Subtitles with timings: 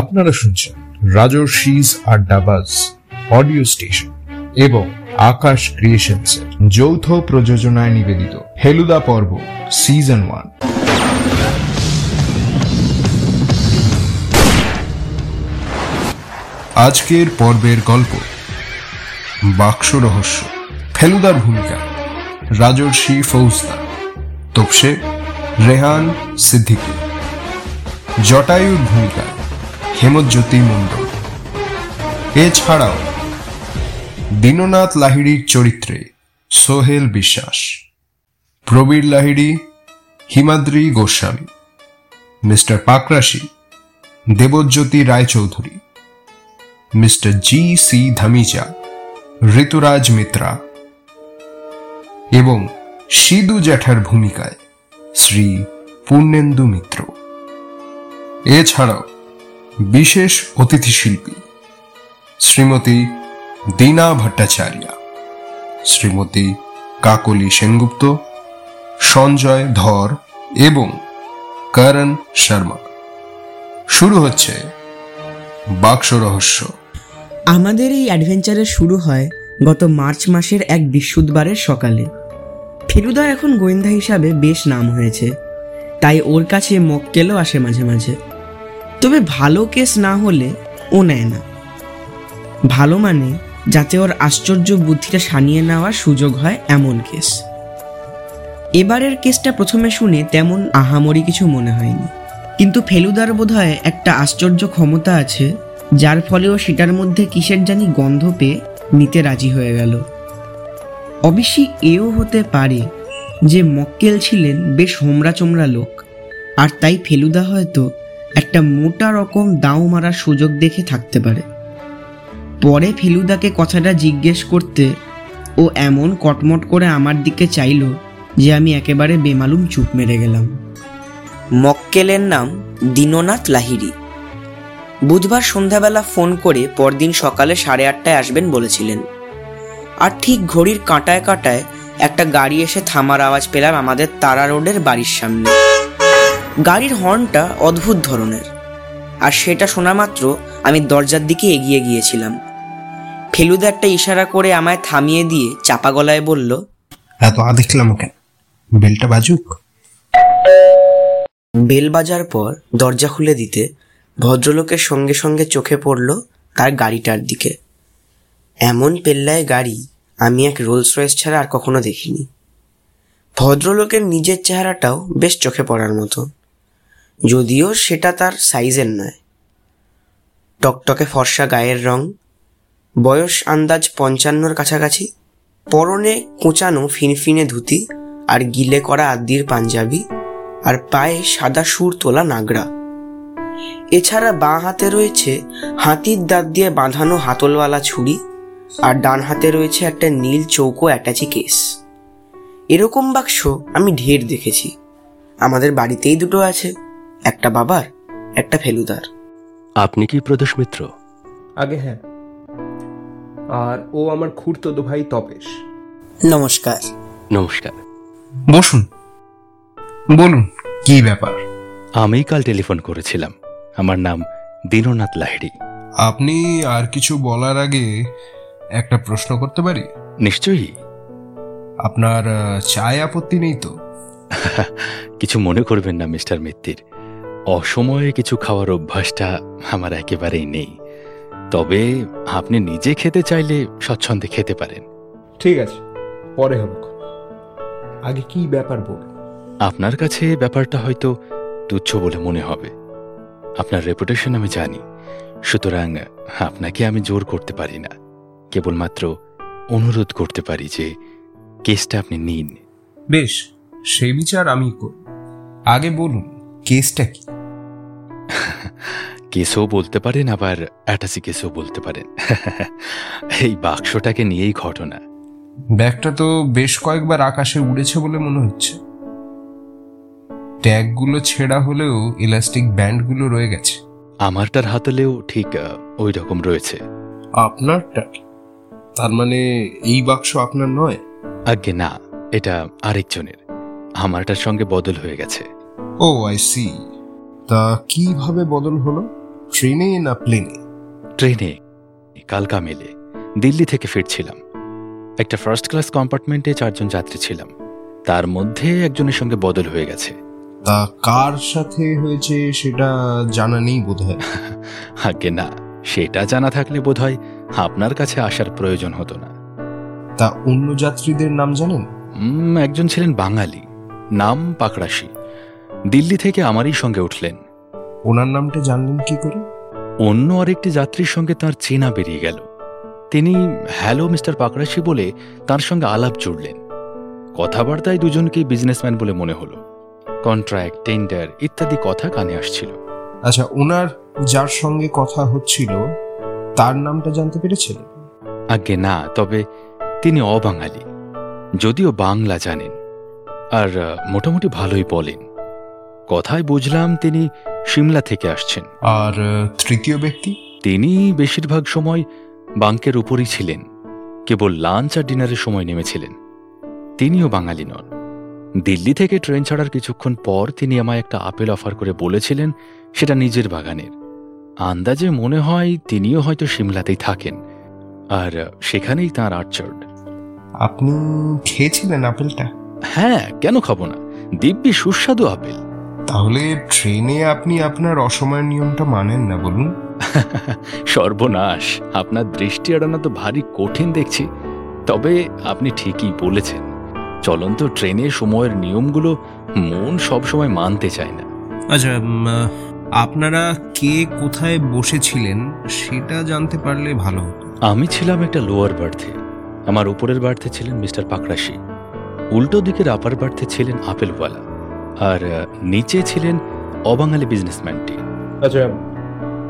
[0.00, 0.74] আপনারা শুনছেন
[1.14, 2.68] রাজর্ষিজ আড্ডাবাজ
[3.30, 4.10] audio station
[4.56, 4.84] এবং
[5.32, 9.30] আকাশ ক্রিয়েশনসের যৌথ প্রযোজনায় নিবেদিত ফেলুদা পর্ব
[9.70, 10.46] সিজন ওয়ান।
[16.86, 18.12] আজকের পর্বের গল্প,
[19.58, 20.38] বাক্স রহস্য,
[20.94, 21.78] ফেলুদার ভূমিকা,
[22.58, 23.80] রাজর্ষি ফৌজদার,
[24.54, 24.90] তোপসে
[25.68, 26.04] রেহান
[26.38, 26.94] সিদ্দিকী।
[28.22, 29.24] জটায়ুর ভূমিকা
[30.04, 31.04] হেমজ্যোতি মণ্ডল
[32.34, 32.96] এছাড়াও,
[34.32, 36.04] দীননাথ লাহিড়ির চরিত্রে
[36.50, 37.58] Sohel Biswas,
[38.64, 39.56] Prabir Lahiri,
[40.30, 41.46] Himadri Goswami,
[42.44, 43.48] Mr Pakrashi,
[44.38, 45.74] Debjyoti Roychowdhury,
[46.94, 48.64] Mr G C Dhamija,
[49.44, 50.58] Rituraj Mitra
[52.32, 52.68] এবং
[53.10, 54.56] সিধু জ্যাঠার ভূমিকায়
[55.14, 55.64] শ্রী
[56.08, 56.98] পূর্ণেন্দু মিত্র।
[58.44, 59.02] এছাড়াও
[59.80, 61.32] বিশেষ অতিথি শিল্পী
[62.40, 63.06] শ্রীমতী
[63.78, 64.86] দীনা ভট্টাচার্য,
[65.84, 66.54] শ্রীমতী
[67.02, 68.16] কাকলি সেনগুপ্ত,
[69.00, 70.10] সঞ্জয় ধর
[70.56, 70.92] এবং
[71.72, 72.76] করণ শর্মা।
[73.88, 74.52] শুরু হচ্ছে
[75.68, 76.66] বাক্স রহস্য।
[77.46, 79.28] আমাদের এই অ্যাডভেঞ্চারের শুরু হয়
[79.66, 82.06] গত মার্চ মাসের এক বৃহস্পতিবারের সকালে।
[82.88, 85.30] ফেলুদার এখন গোয়েন্দা হিসাবে বেশ নাম হয়েছে।
[86.00, 88.31] তাই ওর কাছে মক্কেলও আসে মাঝে মাঝে।
[89.02, 90.50] তবে ভালো কেস না হলে
[90.92, 91.40] ও নেয় না।
[92.68, 97.42] ভালো মানে যাতে ওর আশ্চর্য বুদ্ধিটা সানিয়ে নেওয়ার সুযোগ হয় এমন কেস।
[98.72, 102.06] এবারের কেসটা প্রথমে শুনে তেমন আহামরি কিছু মনে হয়নি।
[102.58, 105.56] কিন্তু ফেলুদার বোধহয় একটা আশ্চর্য ক্ষমতা আছে,
[105.92, 108.60] যার ফলে ও সেটার মধ্যে কিসের জানি গন্ধ পেয়ে
[108.92, 110.02] নিতে রাজি হয়ে গেল।
[111.22, 112.80] অবশ্যই এও হতে পারে
[113.44, 116.02] যে মক্কেল ছিলেন বেশ হোমরা চোমরা লোক,
[116.56, 117.90] আর তাই ফেলুদা হয়তো
[118.34, 121.42] একটা মোটা রকম দাও মারার সুযোগ দেখে থাকতে পারে।
[122.62, 124.94] পরে ফেলুদাকে কথাটা জিজ্ঞেস করতে
[125.58, 127.94] ও এমন কটমট করে আমার দিকে চাইলো
[128.36, 130.58] যে আমি একেবারে বেমালুম চুপ মেরে গেলাম।
[131.54, 133.90] মক্কেলের নাম দীননাথ লাহিড়ি।
[135.04, 138.98] বুধবার সন্ধ্যাবেলা ফোন করে পরদিন সকালে সাড়ে আটটায় আসবেন বলেছিলেন।
[140.00, 141.62] আর ঠিক ঘড়ির কাঁটায় কাঁটায়
[141.98, 145.71] একটা গাড়ি এসে থামার আওয়াজ পেলাম আমাদের তারা রোডের বাড়ির সামনে।
[146.60, 148.44] গাড়ির হর্নটা অদ্ভুত ধরনের।
[149.20, 152.38] আর সেটা শোনা মাত্র আমি দরজার দিকে এগিয়ে গিয়েছিলাম।
[153.32, 156.62] ফেলুদা একটা ইশারা করে আমায় থামিয়ে দিয়ে চাপা গলায় বলল
[157.20, 158.10] এত আ দেখলাম কেন
[158.74, 159.60] বেলটা বাজুক?
[161.58, 163.68] বেল বাজার পর দরজা খুলে দিতে
[164.18, 166.20] ভদ্রলোকের সঙ্গে সঙ্গে চোখে পড়ল
[166.56, 167.56] তার গাড়িটার দিকে।
[168.58, 169.86] এমন পেল্লায় গাড়ি
[170.18, 172.26] আমি এক রোলস রয়েস ছাড়া আর কখনো দেখিনি।
[173.38, 176.28] ভদ্রলোকের নিজের চেহারাটাও বেশ চোখে পড়ার মতো।
[177.20, 179.16] যদিও সেটা তার সাইজের নয়।
[180.60, 182.12] টকটকে ফর্সা গায়ের রং,
[183.02, 185.12] বয়স আন্দাজ পঞ্চান্নর কাছাকাছি,
[185.70, 187.86] পরনে কোঁচানো ফিনফিনে ধুতি
[188.28, 190.04] আর গিলে করা আদ্যির পাঞ্জাবি
[190.64, 192.66] আর পায়ে সাদা সুর তোলা নাগরা।
[193.90, 195.42] এছাড়া বাঁ হাতে রয়েছে
[195.78, 198.18] হাতির দাঁত দিয়ে বাঁধানো হাতলওয়ালা ছুরি
[198.82, 201.78] আর ডান হাতে রয়েছে একটা নীল চৌকো অ্যাটাচি কেস।
[202.68, 204.76] এরকম বাক্স আমি ঢের দেখেছি।
[205.38, 206.74] আমাদের বাড়িতেই দুটো আছে।
[207.24, 207.84] একটা বাবার
[208.36, 209.00] একটা ফেলুদার।
[209.74, 210.88] আপনি কি প্রদোষ মিত্র?
[211.56, 211.96] আগে হ্যাঁ।
[213.48, 215.44] আর ও আমার খুঁড়তো ভাই তপেশ।
[216.24, 216.76] নমস্কার।
[217.32, 217.72] নমস্কার।
[218.50, 218.86] বসুন।
[220.16, 220.46] বলুন
[220.86, 221.32] কি ব্যাপার?
[221.94, 223.32] আমি কাল টেলিফোন করেছিলাম।
[223.76, 224.22] আমার নাম
[224.70, 225.48] দীননাথ লাহিড়ি।
[225.98, 228.04] আপনি আর কিছু বলার আগে
[228.70, 229.84] একটা প্রশ্ন করতে পারি?
[230.20, 230.72] নিশ্চয়ই।
[231.78, 232.24] আপনার
[232.60, 233.78] চায় আপত্তি নেই তো?
[235.20, 236.82] কিছু মনে করবেন না মিস্টার মিত্তির।
[237.46, 240.78] অসময়ে কিছু খাওয়ার অভ্যাসটা আমার একেবারেই নেই।
[241.50, 244.82] তবে আপনি নিজে খেতে চাইলে স্বচ্ছন্দে খেতে পারেন।
[245.38, 245.74] ঠিক আছে
[246.36, 246.74] পরে হবে।
[248.02, 249.12] আগে কি ব্যাপার বল
[249.60, 251.16] আপনার কাছে ব্যাপারটা হয়তো
[251.68, 252.68] তুচ্ছ বলে মনে হবে।
[253.58, 254.78] আপনার রেপুটেশন আমি জানি
[255.42, 255.96] সুতরাং
[256.38, 257.88] আপনাকে আমি জোর করতে পারি না।
[258.50, 259.16] কেবলমাত্র
[259.70, 260.94] অনুরোধ করতে পারি যে
[261.64, 262.56] কেসটা আপনি নিন।
[263.10, 263.50] বেশ
[263.86, 265.06] সেই বিচার আমি করব।
[265.64, 266.22] আগে বলুন
[266.64, 267.31] কেসটা কি?
[269.30, 272.06] কেসও বলতে পারেন আবার অ্যাটাসি কেসও বলতে পারেন।
[273.40, 274.98] এই বাক্সটাকে নিয়েই ঘটনা।
[275.76, 278.78] ব্যাগটা তো বেশ কয়েকবার আকাশে উড়েছে বলে মনে হচ্ছে।
[280.62, 283.80] ট্যাগগুলো ছেঁড়া হলেও ইলাস্টিক ব্যান্ডগুলো রয়ে গেছে।
[284.18, 285.46] আমারটার হাতলেও ঠিক
[285.98, 286.78] ওই রকম রয়েছে।
[287.32, 288.02] আপনারটা
[288.96, 289.38] তার মানে
[289.84, 290.96] এই বাক্স আপনার নয়?
[291.46, 291.90] আজ্ঞে না
[292.32, 293.52] এটা আরেকজনের।
[293.94, 295.44] আমারটার সঙ্গে বদল হয়ে গেছে।
[296.00, 296.70] ও আই সি
[297.52, 299.08] তা কীভাবে বদল হলো?
[299.52, 300.54] ট্রেনে না প্লেনে?
[301.18, 301.56] ট্রেনে
[302.28, 302.88] কালকা মেলে
[303.40, 304.34] দিল্লি থেকে ফিরছিলাম।
[305.18, 307.48] একটা ফার্স্ট ক্লাস কম্পার্টমেন্টে চারজন যাত্রী ছিলাম।
[308.06, 310.14] তার মধ্যে একজনের সঙ্গে বদল হয়ে গেছে।
[310.64, 312.88] তা কার সাথে হয়েছে সেটা
[313.32, 314.20] জানা নেই বোধ হয়
[315.08, 315.50] আগে না
[315.84, 317.16] সেটা জানা থাকলে বোধহয়
[317.56, 319.28] আপনার কাছে আসার প্রয়োজন হতো না।
[320.16, 321.82] তা অন্য যাত্রীদের নাম জানেন?
[322.58, 323.60] একজন ছিলেন বাঙালি
[324.12, 325.08] নাম পাকড়াশি।
[325.88, 327.36] দিল্লি থেকে আমারই সঙ্গে উঠলেন।
[328.04, 329.38] ওনার নামটা জানলেন কি করে?
[330.08, 332.38] অন্য আরেকটি যাত্রীর সঙ্গে তার চেনা বেরিয়ে গেল।
[333.10, 333.34] তিনি
[333.70, 335.12] হ্যালো মিস্টার পাকড়াশি বলে
[335.46, 336.56] তার সঙ্গে আলাপ জুড়লেন।
[337.36, 339.56] কথাবার্তায় দুজনকেই বিজনেসম্যান বলে মনে হলো।
[340.22, 342.68] কন্ট্রাক্ট টেন্ডার ইত্যাদি কথা কানে আসছিল।
[343.22, 343.88] আচ্ছা ওনার
[344.24, 345.70] যার সঙ্গে কথা হচ্ছিল
[346.56, 347.84] তার নামটা জানতে পেরেছিলেন?
[348.48, 349.44] আগে না তবে
[350.02, 350.84] তিনি অবাঙালি
[351.56, 352.72] যদিও বাংলা জানেন।
[353.52, 355.31] আর মোটামুটি ভালোই বলেন।
[356.08, 357.28] কথায় বুঝলাম তিনি
[357.66, 360.58] সিমলা থেকে আসছেন। আর তৃতীয় ব্যক্তি?
[360.62, 362.04] তিনি বেশিরভাগ সময়
[362.56, 363.62] বাঙ্কের উপরই ছিলেন।
[364.26, 366.12] কেবল লাঞ্চ আর ডিনারের সময় নেমেছিলেন।
[366.98, 368.02] তিনিও বাঙালি নন।
[368.64, 372.52] দিল্লি থেকে ট্রেন ছাড়ার কিছুক্ষণ পর তিনি আমায় একটা আপেল অফার করে বলেছিলেন
[372.94, 373.90] সেটা নিজের বাগানের।
[374.58, 377.42] আন্দাজে মনে হয় তিনিও হয়তো সিমলাতেই থাকেন।
[378.08, 379.84] আর সেখানেই তাঁর আর্চার্ড
[380.52, 380.92] আপনি
[381.44, 382.48] খেয়েছিলেন আপেলটা?
[382.84, 383.94] হ্যাঁ কেন খাব না?
[384.40, 385.71] দিব্যি সুস্বাদু আপেল।
[386.12, 389.74] তাহলে ট্রেনে আপনি আপনার অসময়ের নিয়মটা মানেন না বলুন।
[390.86, 394.28] সর্বনাশ। আপনার দৃষ্টি এড়ানো তো ভারী কঠিন দেখছি।
[394.86, 396.62] তবে আপনি ঠিকই বলেছেন।
[397.22, 399.16] চলন্ত ট্রেনে সময়ের নিয়মগুলো
[399.56, 401.22] মন সবসময় মানতে চায় না।
[401.74, 401.90] আচ্ছা
[402.90, 409.12] আপনারা কে কোথায় বসেছিলেন সেটা জানতে পারলে ভালো হতো। আমি ছিলাম একটা লোয়ার বার্থে
[409.66, 411.52] আমার উপরের বার্থে ছিলেন মিস্টার পাকরাশি
[412.30, 414.51] উল্টো দিকের আপার বার্থে ছিলেন আপেলওয়ালা।
[415.00, 416.38] আর নিচে ছিলেন
[416.84, 417.92] অবাঙালি বিজনেসম্যানটি
[418.46, 418.68] আচ্ছা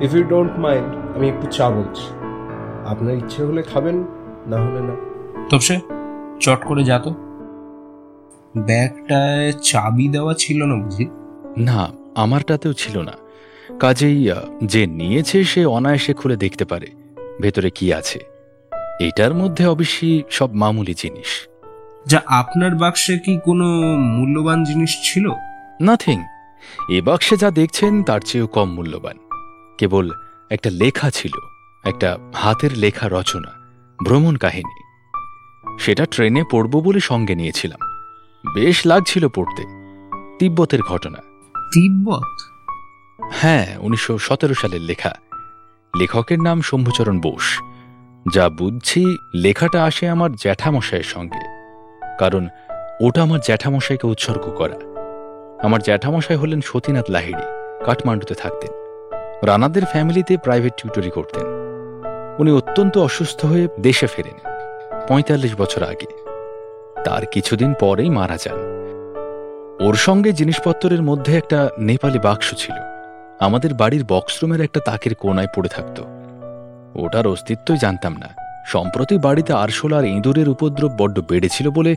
[0.05, 2.03] ইফ ইউ ডোন্ট মাইন্ড আমি একটু চা বলছি।
[2.87, 4.05] আপনার ইচ্ছে হলে খাবেন
[4.47, 4.97] না হলে না।
[5.51, 5.81] তবসে
[6.41, 7.11] চট করে যা তো।
[8.57, 11.09] ব্যাগটায় চাবি দেওয়া ছিল না বুঝি?
[11.59, 13.13] না আমারটাতেও ছিল না।
[13.81, 14.31] কাজেই
[14.65, 16.87] যে নিয়েছে সে অনায়াসে খুলে দেখতে পারে
[17.41, 18.21] ভেতরে কি আছে।
[19.01, 21.49] এটার মধ্যে অবশ্যই সব মামুলি জিনিস।
[22.07, 25.31] যা আপনার বাক্সে কি কোনো মূল্যবান জিনিস ছিল?
[25.81, 26.23] নাথিং
[26.89, 29.17] এ বাক্সে যা দেখছেন তার চেয়েও কম মূল্যবান।
[29.79, 30.11] কেবল
[30.51, 31.31] একটা লেখা ছিল
[31.85, 33.49] একটা হাতের লেখা রচনা
[34.05, 34.83] ভ্রমণ কাহিনী।
[35.79, 37.79] সেটা ট্রেনে পড়ব বলে সঙ্গে নিয়েছিলাম।
[38.55, 39.63] বেশ লাগছিল পড়তে।
[40.39, 41.19] তিব্বতের ঘটনা।
[41.55, 42.41] তিব্বত?
[43.33, 45.15] হ্যাঁ উনিশশো সতেরো সালের লেখা।
[45.97, 47.61] লেখকের নাম শম্ভুচরণ বোস।
[48.35, 49.05] যা বুঝছি
[49.35, 51.62] লেখাটা আসে আমার জ্যাঠামশাইয়ের সঙ্গে।
[52.19, 52.49] কারণ
[53.01, 54.75] ওটা আমার জ্যাঠামশাইকে উৎসর্গ করা।
[55.67, 57.43] আমার জ্যাঠামশাই হলেন সতীনাথ লাহিড়ি,
[57.85, 58.71] কাঠমান্ডুতে থাকতেন।
[59.43, 61.43] রানাদের ফ্যামিলিতে প্রাইভেট টিউটরি করতেন।
[62.39, 64.51] উনি অত্যন্ত অসুস্থ হয়ে দেশে ফেরেন,
[65.09, 66.07] পঁয়তাল্লিশ বছর আগে।
[67.05, 68.73] তার কিছুদিন পরেই মারা যান।
[69.81, 72.75] ওর সঙ্গে জিনিসপত্রের মধ্যে একটা নেপালি বাক্স ছিল।
[73.41, 76.01] আমাদের বাড়ির বক্সরুমের একটা তাকের কোনায় পড়ে থাকত।
[76.95, 81.97] ওটার অস্তিত্বই জানতাম না। সম্প্রতি বাড়িতে আরশোলা আর ইঁদুরের উপদ্রব বড্ড বেড়েছিল বলে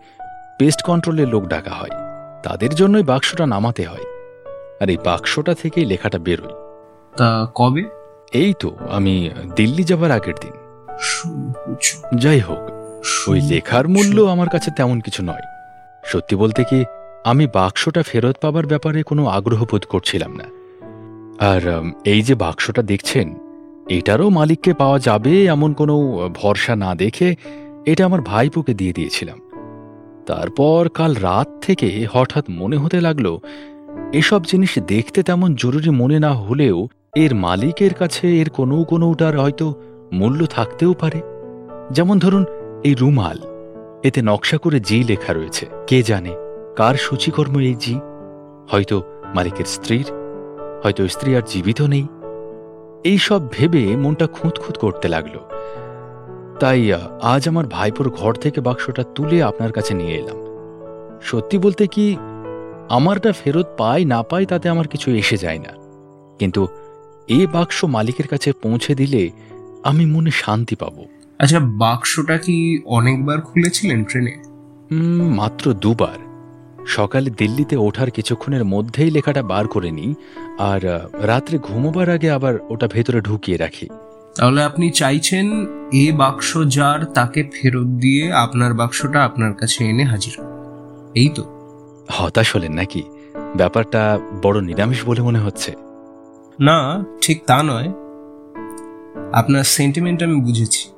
[0.59, 1.89] পেস্ট কন্ট্রোলের লোক ডাকা হয়।
[2.43, 4.03] তাদের জন্যই বাক্সটা নামাতে হয়।
[4.81, 6.53] আর এই বাক্সটা থেকেই লেখাটা বেরোয়।
[7.17, 7.83] তা কবে?
[8.33, 10.51] এই তো আমি দিল্লি যাবার আগের দিন।
[12.15, 12.59] যাই হোক
[13.29, 15.41] ওই লেখার মূল্য আমার কাছে তেমন কিছু নয়।
[16.05, 16.85] সত্যি বলতে কি
[17.25, 20.43] আমি বাক্সটা ফেরত পাবার ব্যাপারে কোনো আগ্রহ বোধ করছিলাম না।
[21.45, 23.44] আর এই যে বাক্সটা দেখছেন
[23.89, 25.95] এটারও মালিককে পাওয়া যাবে এমন কোনো
[26.33, 27.35] ভরসা না দেখে
[27.85, 29.39] এটা আমার ভাইপোকে দিয়ে দিয়েছিলাম।
[30.25, 33.37] তারপর কাল রাত থেকে হঠাৎ মনে হতে লাগল,
[34.13, 39.73] এসব জিনিস দেখতে তেমন জরুরি মনে না হলেও এর মালিকের কাছে এর কোনো কোনোটার হয়তো
[40.13, 41.21] মূল্য থাকতেও পারে।
[41.91, 42.43] যেমন ধরুন,
[42.83, 43.37] এই রুমাল,
[44.03, 46.33] এতে নকশা করে জি লেখা রয়েছে, কে জানে
[46.75, 47.95] কার সূচিকর্ম এই জি?
[48.69, 49.01] হয়তো
[49.35, 50.05] মালিকের স্ত্রীর,
[50.83, 52.05] হয়তো স্ত্রী আর জীবিত নেই।
[53.05, 55.39] এই সব ভেবে মনটা খুঁতখুত করতে লাগল।
[56.59, 60.37] তাই আজ আমার ভাইপোর ঘর থেকে বাক্সটা তুলে আপনার কাছে নিয়ে এলাম।
[61.21, 62.15] সত্যি বলতে কি
[62.89, 65.71] আমারটা ফেরত পাই না পাই তাতে আমার কিছু এসে যায় না।
[66.39, 66.67] কিন্তু
[67.27, 69.29] এ বাক্স মালিকের কাছে পৌঁছে দিলে
[69.83, 71.05] আমি মনে শান্তি পাবো।
[71.39, 74.35] আচ্ছা বাক্সটা কি অনেকবার খুলেছিলেন ট্রেনে?
[75.35, 76.24] মাত্র দুবার।
[76.87, 80.15] সকালে দিল্লিতে ওঠার কিছুক্ষণের মধ্যেই লেখাটা বার করে নিই
[80.59, 83.89] আর রাত্রে ঘুমোবার আগে আবার ওটা ভেতরে ঢুকিয়ে রাখি।
[84.35, 90.33] তাহলে আপনি চাইছেন এ বাক্স যার তাকে ফেরত দিয়ে আপনার বাক্সটা আপনার কাছে এনে হাজির
[91.15, 91.43] এই তো।
[92.11, 93.03] হতাশ হলেন নাকি?
[93.55, 95.75] ব্যাপারটা বড় নিরামিষ বলে মনে হচ্ছে।
[96.59, 97.89] না ঠিক তা নয়।
[99.33, 100.89] আপনার সেন্টিমেন্ট আমি বুঝেছি।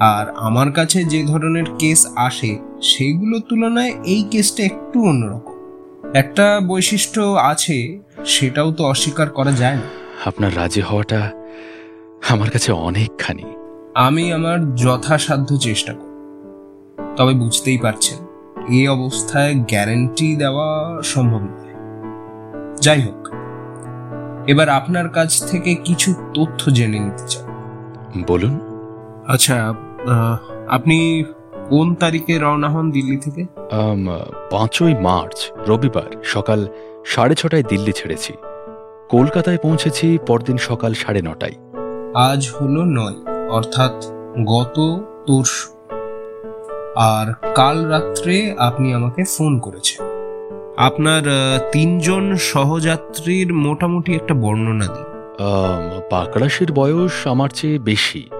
[0.00, 5.56] আর আমার কাছে যে ধরনের কেস আসে সেইগুলোর তুলনায় এই কেসটা একটু অন্যরকম।
[6.14, 9.82] একটা বৈশিষ্ট্য আছে সেটাও তো অস্বীকার করা যায় না।
[10.24, 11.30] আপনার রাজি হওয়াটা
[12.28, 13.44] আমার কাছে অনেকখানি।
[13.94, 16.16] আমি আমার যথাসাধ্য চেষ্টা করি।
[17.16, 18.18] তবে বুঝতেই পারছেন
[18.68, 21.74] এই অবস্থায় গ্যারান্টি দেওয়া সম্ভব নয়।
[22.80, 23.28] যাই হোক
[24.46, 27.44] এবার আপনার কাছ থেকে কিছু তথ্য জেনে নিতে চাই।
[28.26, 28.60] বলুন।
[29.26, 29.74] আচ্ছা
[30.68, 31.24] আপনি
[31.68, 33.46] কোন তারিখে রওনা হন দিল্লি থেকে?
[34.50, 36.68] পাঁচই মার্চ রবিবার সকাল
[37.04, 38.32] সাড়ে ছটায় দিল্লি ছেড়েছি।
[39.08, 41.56] কলকাতায় পৌঁছেছি পরদিন সকাল সাড়ে নটায়।
[42.14, 43.94] আজ হলো নয় অর্থাৎ
[44.46, 44.76] গত
[45.26, 45.68] তরশু।
[46.96, 50.06] আর কাল রাত্রে আপনি আমাকে ফোন করেছেন।
[50.76, 51.22] আপনার
[51.72, 55.08] তিনজন সহযাত্রীর মোটামুটি একটা বর্ণনা দিন।
[56.10, 58.30] পাকড়াশির বয়স আমার চেয়ে বেশি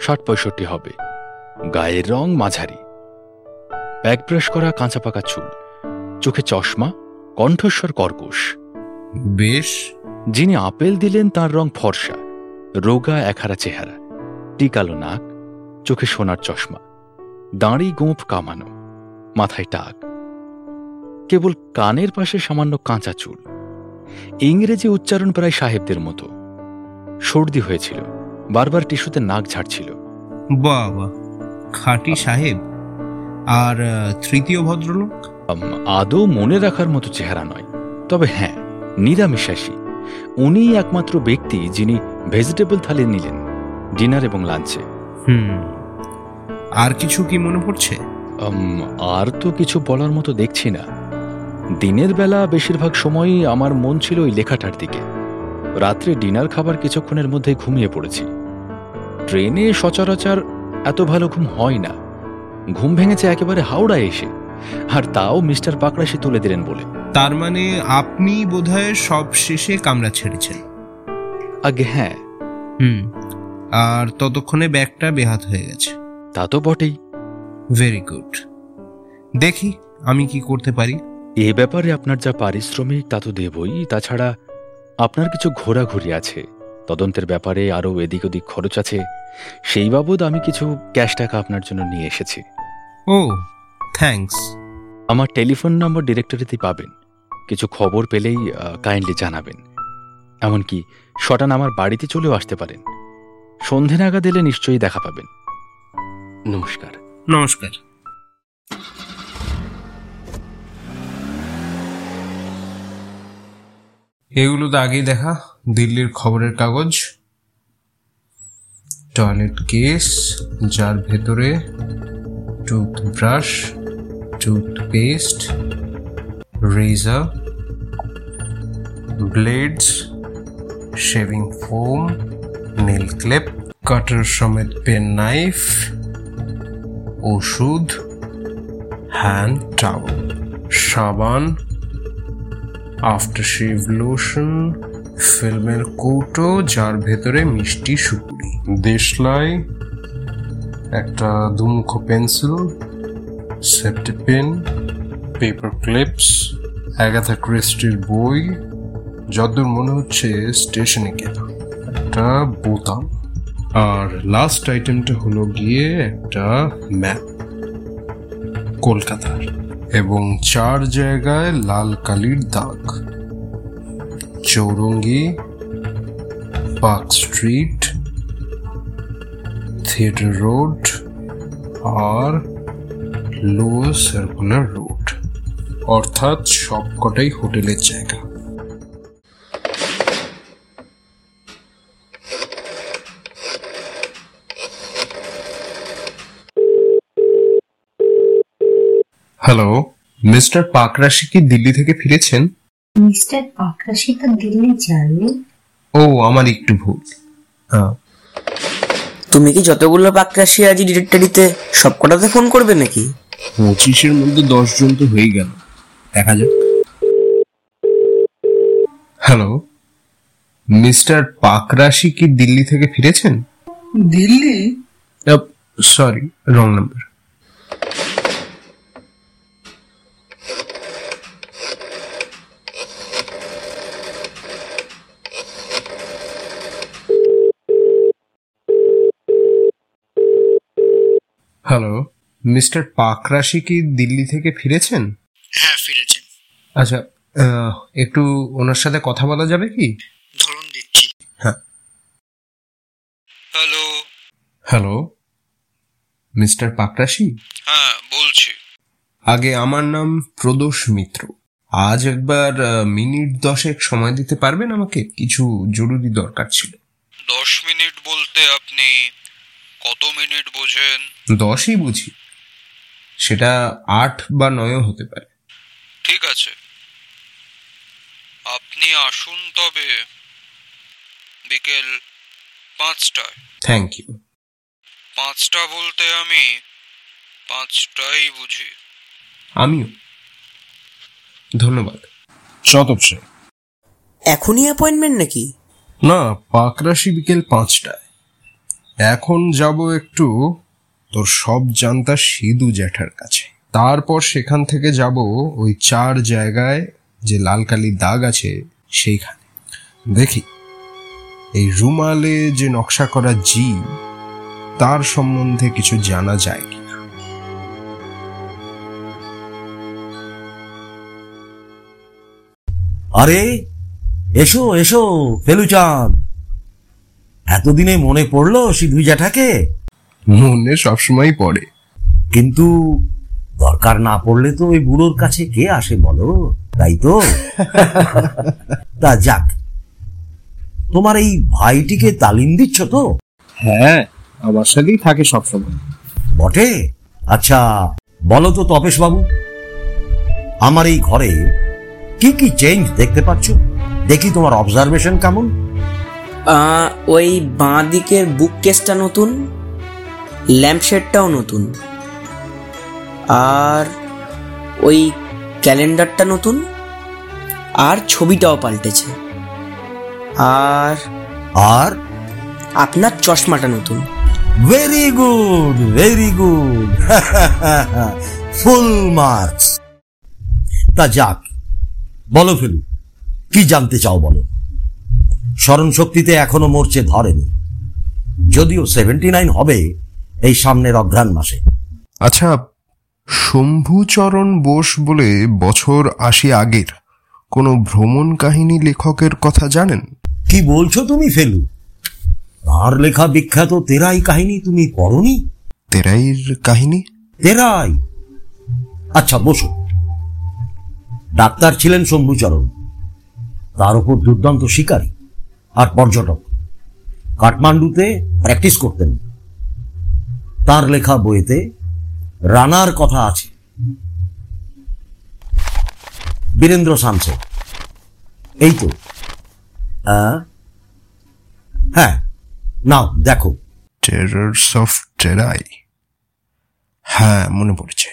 [0.00, 0.90] ষাট পঁয়ষট্টি হবে।
[1.74, 2.74] গায়ের রং মাঝারি।
[4.02, 5.44] ব্যাক ব্রাশ করা কাঁচা পাকা চুল।
[6.20, 6.92] চোখে চশমা
[7.36, 8.56] কণ্ঠস্বর কর্কশ।
[9.16, 9.92] বেশ।
[10.30, 12.12] যিনি আপেল দিলেন তার রং ফর্সা
[12.76, 13.92] রোগা একহারা চেহারা।
[14.58, 15.20] টিকালো নাক
[15.84, 16.78] চোখে সোনার চশমা।
[17.54, 18.66] দাঁড়ি গোঁফ কামানো
[19.36, 20.04] মাথায় টাক।
[21.28, 23.36] কেবল কানের পাশে সামান্য কাঁচা চুল।
[24.40, 26.26] ইংরেজি উচ্চারণ প্রায় সাহেবদের মতো।
[27.20, 27.98] সর্দি হয়েছিল
[28.50, 29.94] বারবার টিস্যুতে নাক ঝাড়ছিল।
[30.52, 31.23] বাবা।
[31.74, 32.58] খাটি সাহেব
[33.46, 33.76] আর
[34.22, 35.12] তৃতীয় ভদ্রলোক?
[35.88, 37.66] আদৌ মনে রাখার মতো চেহারা নয়।
[38.08, 38.56] তবে হ্যাঁ
[38.98, 39.74] নিরামিষাসী
[40.36, 41.96] উনিই একমাত্র ব্যক্তি যিনি
[42.30, 43.36] ভেজিটেবল থালি নিলেন
[43.96, 44.82] ডিনার এবং লাঞ্চে।
[45.28, 45.50] হুম
[46.70, 47.96] আর কিছু কি মনে পড়ছে?
[49.00, 50.84] আর তো কিছু বলার মতো দেখছি না।
[51.80, 55.00] দিনের বেলা বেশিরভাগ সময়ই আমার মন ছিল ওই লেখাটার দিকে।
[55.80, 58.24] রাত্রে ডিনার খাবার কিছুক্ষণের মধ্যে ঘুমিয়ে পড়েছি।
[59.28, 60.38] ট্রেনে সচরাচর
[60.84, 61.88] এত ভালো ঘুম হয় না।
[62.72, 64.26] ঘুম ভেঙেছে একেবারে হাওড়ায় এসে।
[64.92, 70.56] আর তাও মিস্টার পাকড়াশি তুলে দিলেন বলে। তার মানে আপনি বোধহয় সব শেষে কামরা ছেড়েছেন।
[71.62, 72.14] আগে হ্যাঁ।
[72.80, 73.10] হুম।
[73.72, 75.90] আর ততক্ষণে ব্যাগটা বেহাত হয়ে গেছে।
[76.34, 76.96] তা তো বটেই।
[77.78, 78.36] ভেরি গুড
[79.36, 80.98] দেখি আমি কি করতে পারি।
[81.36, 84.36] এ ব্যাপারে আপনার যা পারিশ্রমিক তা তো দেবই। তাছাড়া
[84.98, 86.53] আপনার কিছু ঘোরাঘুরি আছে।
[86.86, 88.98] তদন্তের ব্যাপারে আরও এদিক ওদিক খরচ আছে
[89.64, 92.42] সেই বাবদ আমি কিছু ক্যাশ টাকা আপনার জন্য নিয়ে এসেছি।
[93.06, 93.30] ও
[93.96, 94.34] থ্যাঙ্কস।
[95.08, 96.90] আমার টেলিফোন নম্বর ডিরেক্টরিতেই পাবেন।
[97.48, 98.36] কিছু খবর পেলেই
[98.82, 99.56] কাইন্ডলি জানাবেন।
[100.40, 100.82] এমনকি
[101.20, 102.80] শটান আমার বাড়িতে চলেও আসতে পারেন।
[103.62, 105.26] সন্ধে নাগাদ এলে নিশ্চয়ই দেখা পাবেন।
[106.52, 107.93] নমস্কার। নমস্কার।
[114.34, 115.32] এগুলো তো আগেই দেখা।
[115.74, 116.92] দিল্লির খবরের কাগজ,
[119.14, 120.06] টয়লেট কেস,
[120.76, 121.48] যার ভেতরে
[122.66, 123.48] toothbrush
[124.40, 125.38] toothpaste
[126.76, 127.22] razor
[129.32, 129.86] blades
[130.98, 132.00] shaving foam
[132.86, 133.46] nail clip
[133.86, 135.58] cutter সমেত পেন নাইফ
[137.32, 137.86] ওষুধ
[139.20, 140.18] হ্যান্ড টাওয়াল
[140.84, 141.42] সাবান
[143.04, 144.72] আফটার শেভ লোশন
[145.18, 149.48] ফিল্মের কৌটো যার ভেতরে মিষ্টি সুপুরি দেশলাই
[150.92, 152.54] একটা দুমুখ pencil
[153.62, 154.62] safety pen
[155.38, 156.54] paper clips
[156.96, 158.40] Agatha ক্রিস্টির বই
[159.30, 161.42] যতদূর মনে হচ্ছে স্টেশনে কেনা
[161.90, 163.02] একটা বোতাম।
[163.72, 167.22] আর লাস্ট আইটেমটা হলো গিয়ে একটা ম্যাপ
[168.82, 169.63] কলকাতার।
[169.94, 172.80] এবং চার জায়গায় লাল কালির দাগ।
[174.46, 175.36] Chowringhee,
[176.80, 177.92] Park Street,
[179.84, 180.88] Theatre Road
[181.84, 182.32] আর
[183.42, 185.10] লোয়ার সার্কুলার রোড।
[185.84, 188.33] অর্থাৎ সবকটাই হোটেলের জায়গা।
[199.44, 199.68] হ্যালো
[200.24, 202.42] মিস্টার পাকরাশি কি দিল্লি থেকে ফিরেছেন?
[202.96, 205.28] মিস্টার পাকরাশি তো দিল্লি যাননি।
[205.94, 207.00] ও আমার একটু ভুল।
[207.70, 207.92] হ্যাঁ
[209.32, 213.02] তুমি কি যতগুলো পাকরাশি আজ ডিরেক্টরিতে সবকটাতে ফোন করবে নাকি?
[213.56, 215.48] পঁচিশের মধ্যে দশ জন তো হয়ে গেল।
[216.14, 216.50] দেখা যাক।
[219.18, 219.50] হ্যালো
[220.68, 223.34] মিস্টার পাকরাশি কি দিল্লি থেকে ফিরেছেন?
[224.16, 224.56] Delhi?
[225.82, 227.02] Sorry wrong number
[241.74, 242.04] hello
[242.44, 245.02] Mr Pakrashi কি দিল্লি থেকে ফিরেছেন?
[245.52, 246.22] হ্যাঁ ফিরেছেন।
[246.74, 246.98] আচ্ছা
[247.94, 248.22] একটু
[248.60, 249.86] ওনার সাথে কথা বলা যাবে কি?
[250.38, 251.52] ধরুন দিচ্ছি। হ্যাঁ।
[253.52, 253.82] হ্যালো।
[254.62, 255.16] Hello
[256.34, 257.36] Mr Pakrashi?
[257.64, 258.50] হ্যাঁ বলছি।
[259.24, 261.28] আগে আমার নাম প্রদোষ মিত্র।
[261.72, 262.52] আজ একবার
[262.86, 265.00] মিনিট দশেক সময় দিতে পারবেন আমাকে?
[265.04, 265.42] কিছু
[265.76, 266.70] জরুরি দরকার ছিল।
[267.28, 268.86] দশ মিনিট বলতে আপনি
[269.84, 271.08] কত মিনিট বোঝেন?
[271.36, 272.10] দশই বুঝি।
[273.18, 275.26] সেটা আট বা নয়ও হতে পারে।
[276.04, 276.50] ঠিক আছে।
[278.44, 280.04] আপনি আসুন তবে
[281.48, 281.98] বিকেল
[282.78, 284.20] পাঁচটায়। থ্যাংক ইউ
[285.16, 286.60] পাঁচটা বলতে আমি
[287.48, 288.70] পাঁচটাই বুঝি।
[289.54, 289.86] আমিও।
[291.58, 291.98] ধন্যবাদ।
[292.64, 293.16] চতপসে
[294.26, 295.52] এখনই অ্যাপয়েন্টমেন্ট নাকি?
[296.02, 298.03] না পাকরাশি বিকেল পাঁচটায়।
[298.98, 300.26] এখন যাব একটু
[301.12, 305.16] তোর সব জানতা সিধু জ্যাঠার কাছে। তারপর সেখান থেকে যাব
[305.62, 306.82] ওই চার জায়গায়
[307.22, 308.50] যে লাল কালির দাগ আছে
[308.90, 309.44] সেইখানে।
[310.18, 310.42] দেখি,
[311.54, 313.68] এই রুমালে যে নকশা করা জি
[314.78, 316.78] তার সম্বন্ধে কিছু জানা যায় কি
[323.22, 323.40] আরে,
[324.42, 325.02] এসো এসো,
[325.44, 326.10] ফেলুচাঁদ।
[327.46, 329.66] এতদিনে মনে পড়ল সিধু জ্যাঠাকে?
[330.26, 331.60] মনে সবসময় পড়ে।
[332.32, 332.66] কিন্তু
[333.58, 336.54] দরকার না পড়লে তো ওই বুড়োর কাছে কে আসে বলো?
[336.78, 337.20] তাই তো?
[339.00, 339.50] তা যাক।
[340.92, 343.18] তোমার এই ভাইটিকে তালিম দিচ্ছ তো?
[343.56, 344.04] হ্যাঁ
[344.42, 345.76] আমার সাথেই থাকে সবসময়।
[346.36, 346.92] বটে?
[347.22, 347.88] আচ্ছা
[348.24, 349.24] বলো তো তপেশ বাবু
[350.60, 351.30] আমার এই ঘরে
[352.20, 353.50] কি কি চেঞ্জ দেখতে পাচ্ছ?
[354.08, 355.63] দেখি তোমার অবজারভেশন কেমন।
[357.06, 359.48] ওই বাঁ দিকের বুক কেসটা নতুন
[360.48, 361.72] ল্যাম্পশেডটাও নতুন
[363.28, 363.86] আর
[364.82, 365.10] ওই
[365.62, 366.64] ক্যালেন্ডারটা নতুন
[367.74, 369.04] আর ছবিটাও পাল্টেছে
[370.36, 370.96] আর
[371.54, 371.92] আর?
[372.74, 374.00] আপনার চশমাটা নতুন।
[374.68, 376.96] Very good very good
[378.62, 379.80] full marks
[380.96, 381.42] তা যাক
[382.32, 382.80] বলো ফেলু
[383.52, 384.53] কি জানতে চাও বলো?
[385.58, 387.46] স্মরণ শক্তিতে এখনও মরচে ধরেনি।
[388.48, 389.98] যদিও সেভেন্টি নাইন হবে
[390.42, 391.60] এই সামনের অঘ্রাণ মাসে।
[392.20, 392.58] আচ্ছা
[393.28, 396.84] শম্ভুচরণ বোস বলে বছর আশি আগের
[397.50, 400.00] কোনো ভ্রমণ কাহিনী লেখকের কথা জানেন?
[400.48, 401.66] কি বলছো তুমি ফেলু?
[402.62, 405.48] তার লেখা বিখ্যাত তেরাই কাহিনী তুমি পড়নি?
[405.90, 407.02] তেরাইর কাহিনী?
[407.42, 408.00] তেরাই?
[409.14, 409.86] আচ্ছা বসো।
[411.34, 412.68] ডাক্তার ছিলেন শম্ভুচরণ।
[413.78, 415.10] তার উপর দুর্দান্ত শিকারী।
[415.74, 416.38] আর পর্যটক।
[417.38, 419.18] কাঠমান্ডুতে প্র্যাকটিস করতেন।
[420.66, 421.70] তার লেখা বইতে
[422.40, 423.48] রানার কথা আছে।
[426.60, 427.32] বীরেন্দ্র সামসে
[428.60, 428.88] এই তো।
[431.94, 432.24] হ্যাঁ
[432.84, 433.56] নাও দেখো।
[434.02, 435.58] টেরার্স অফ টেরাই
[437.02, 438.10] হ্যাঁ মনে পড়ছে।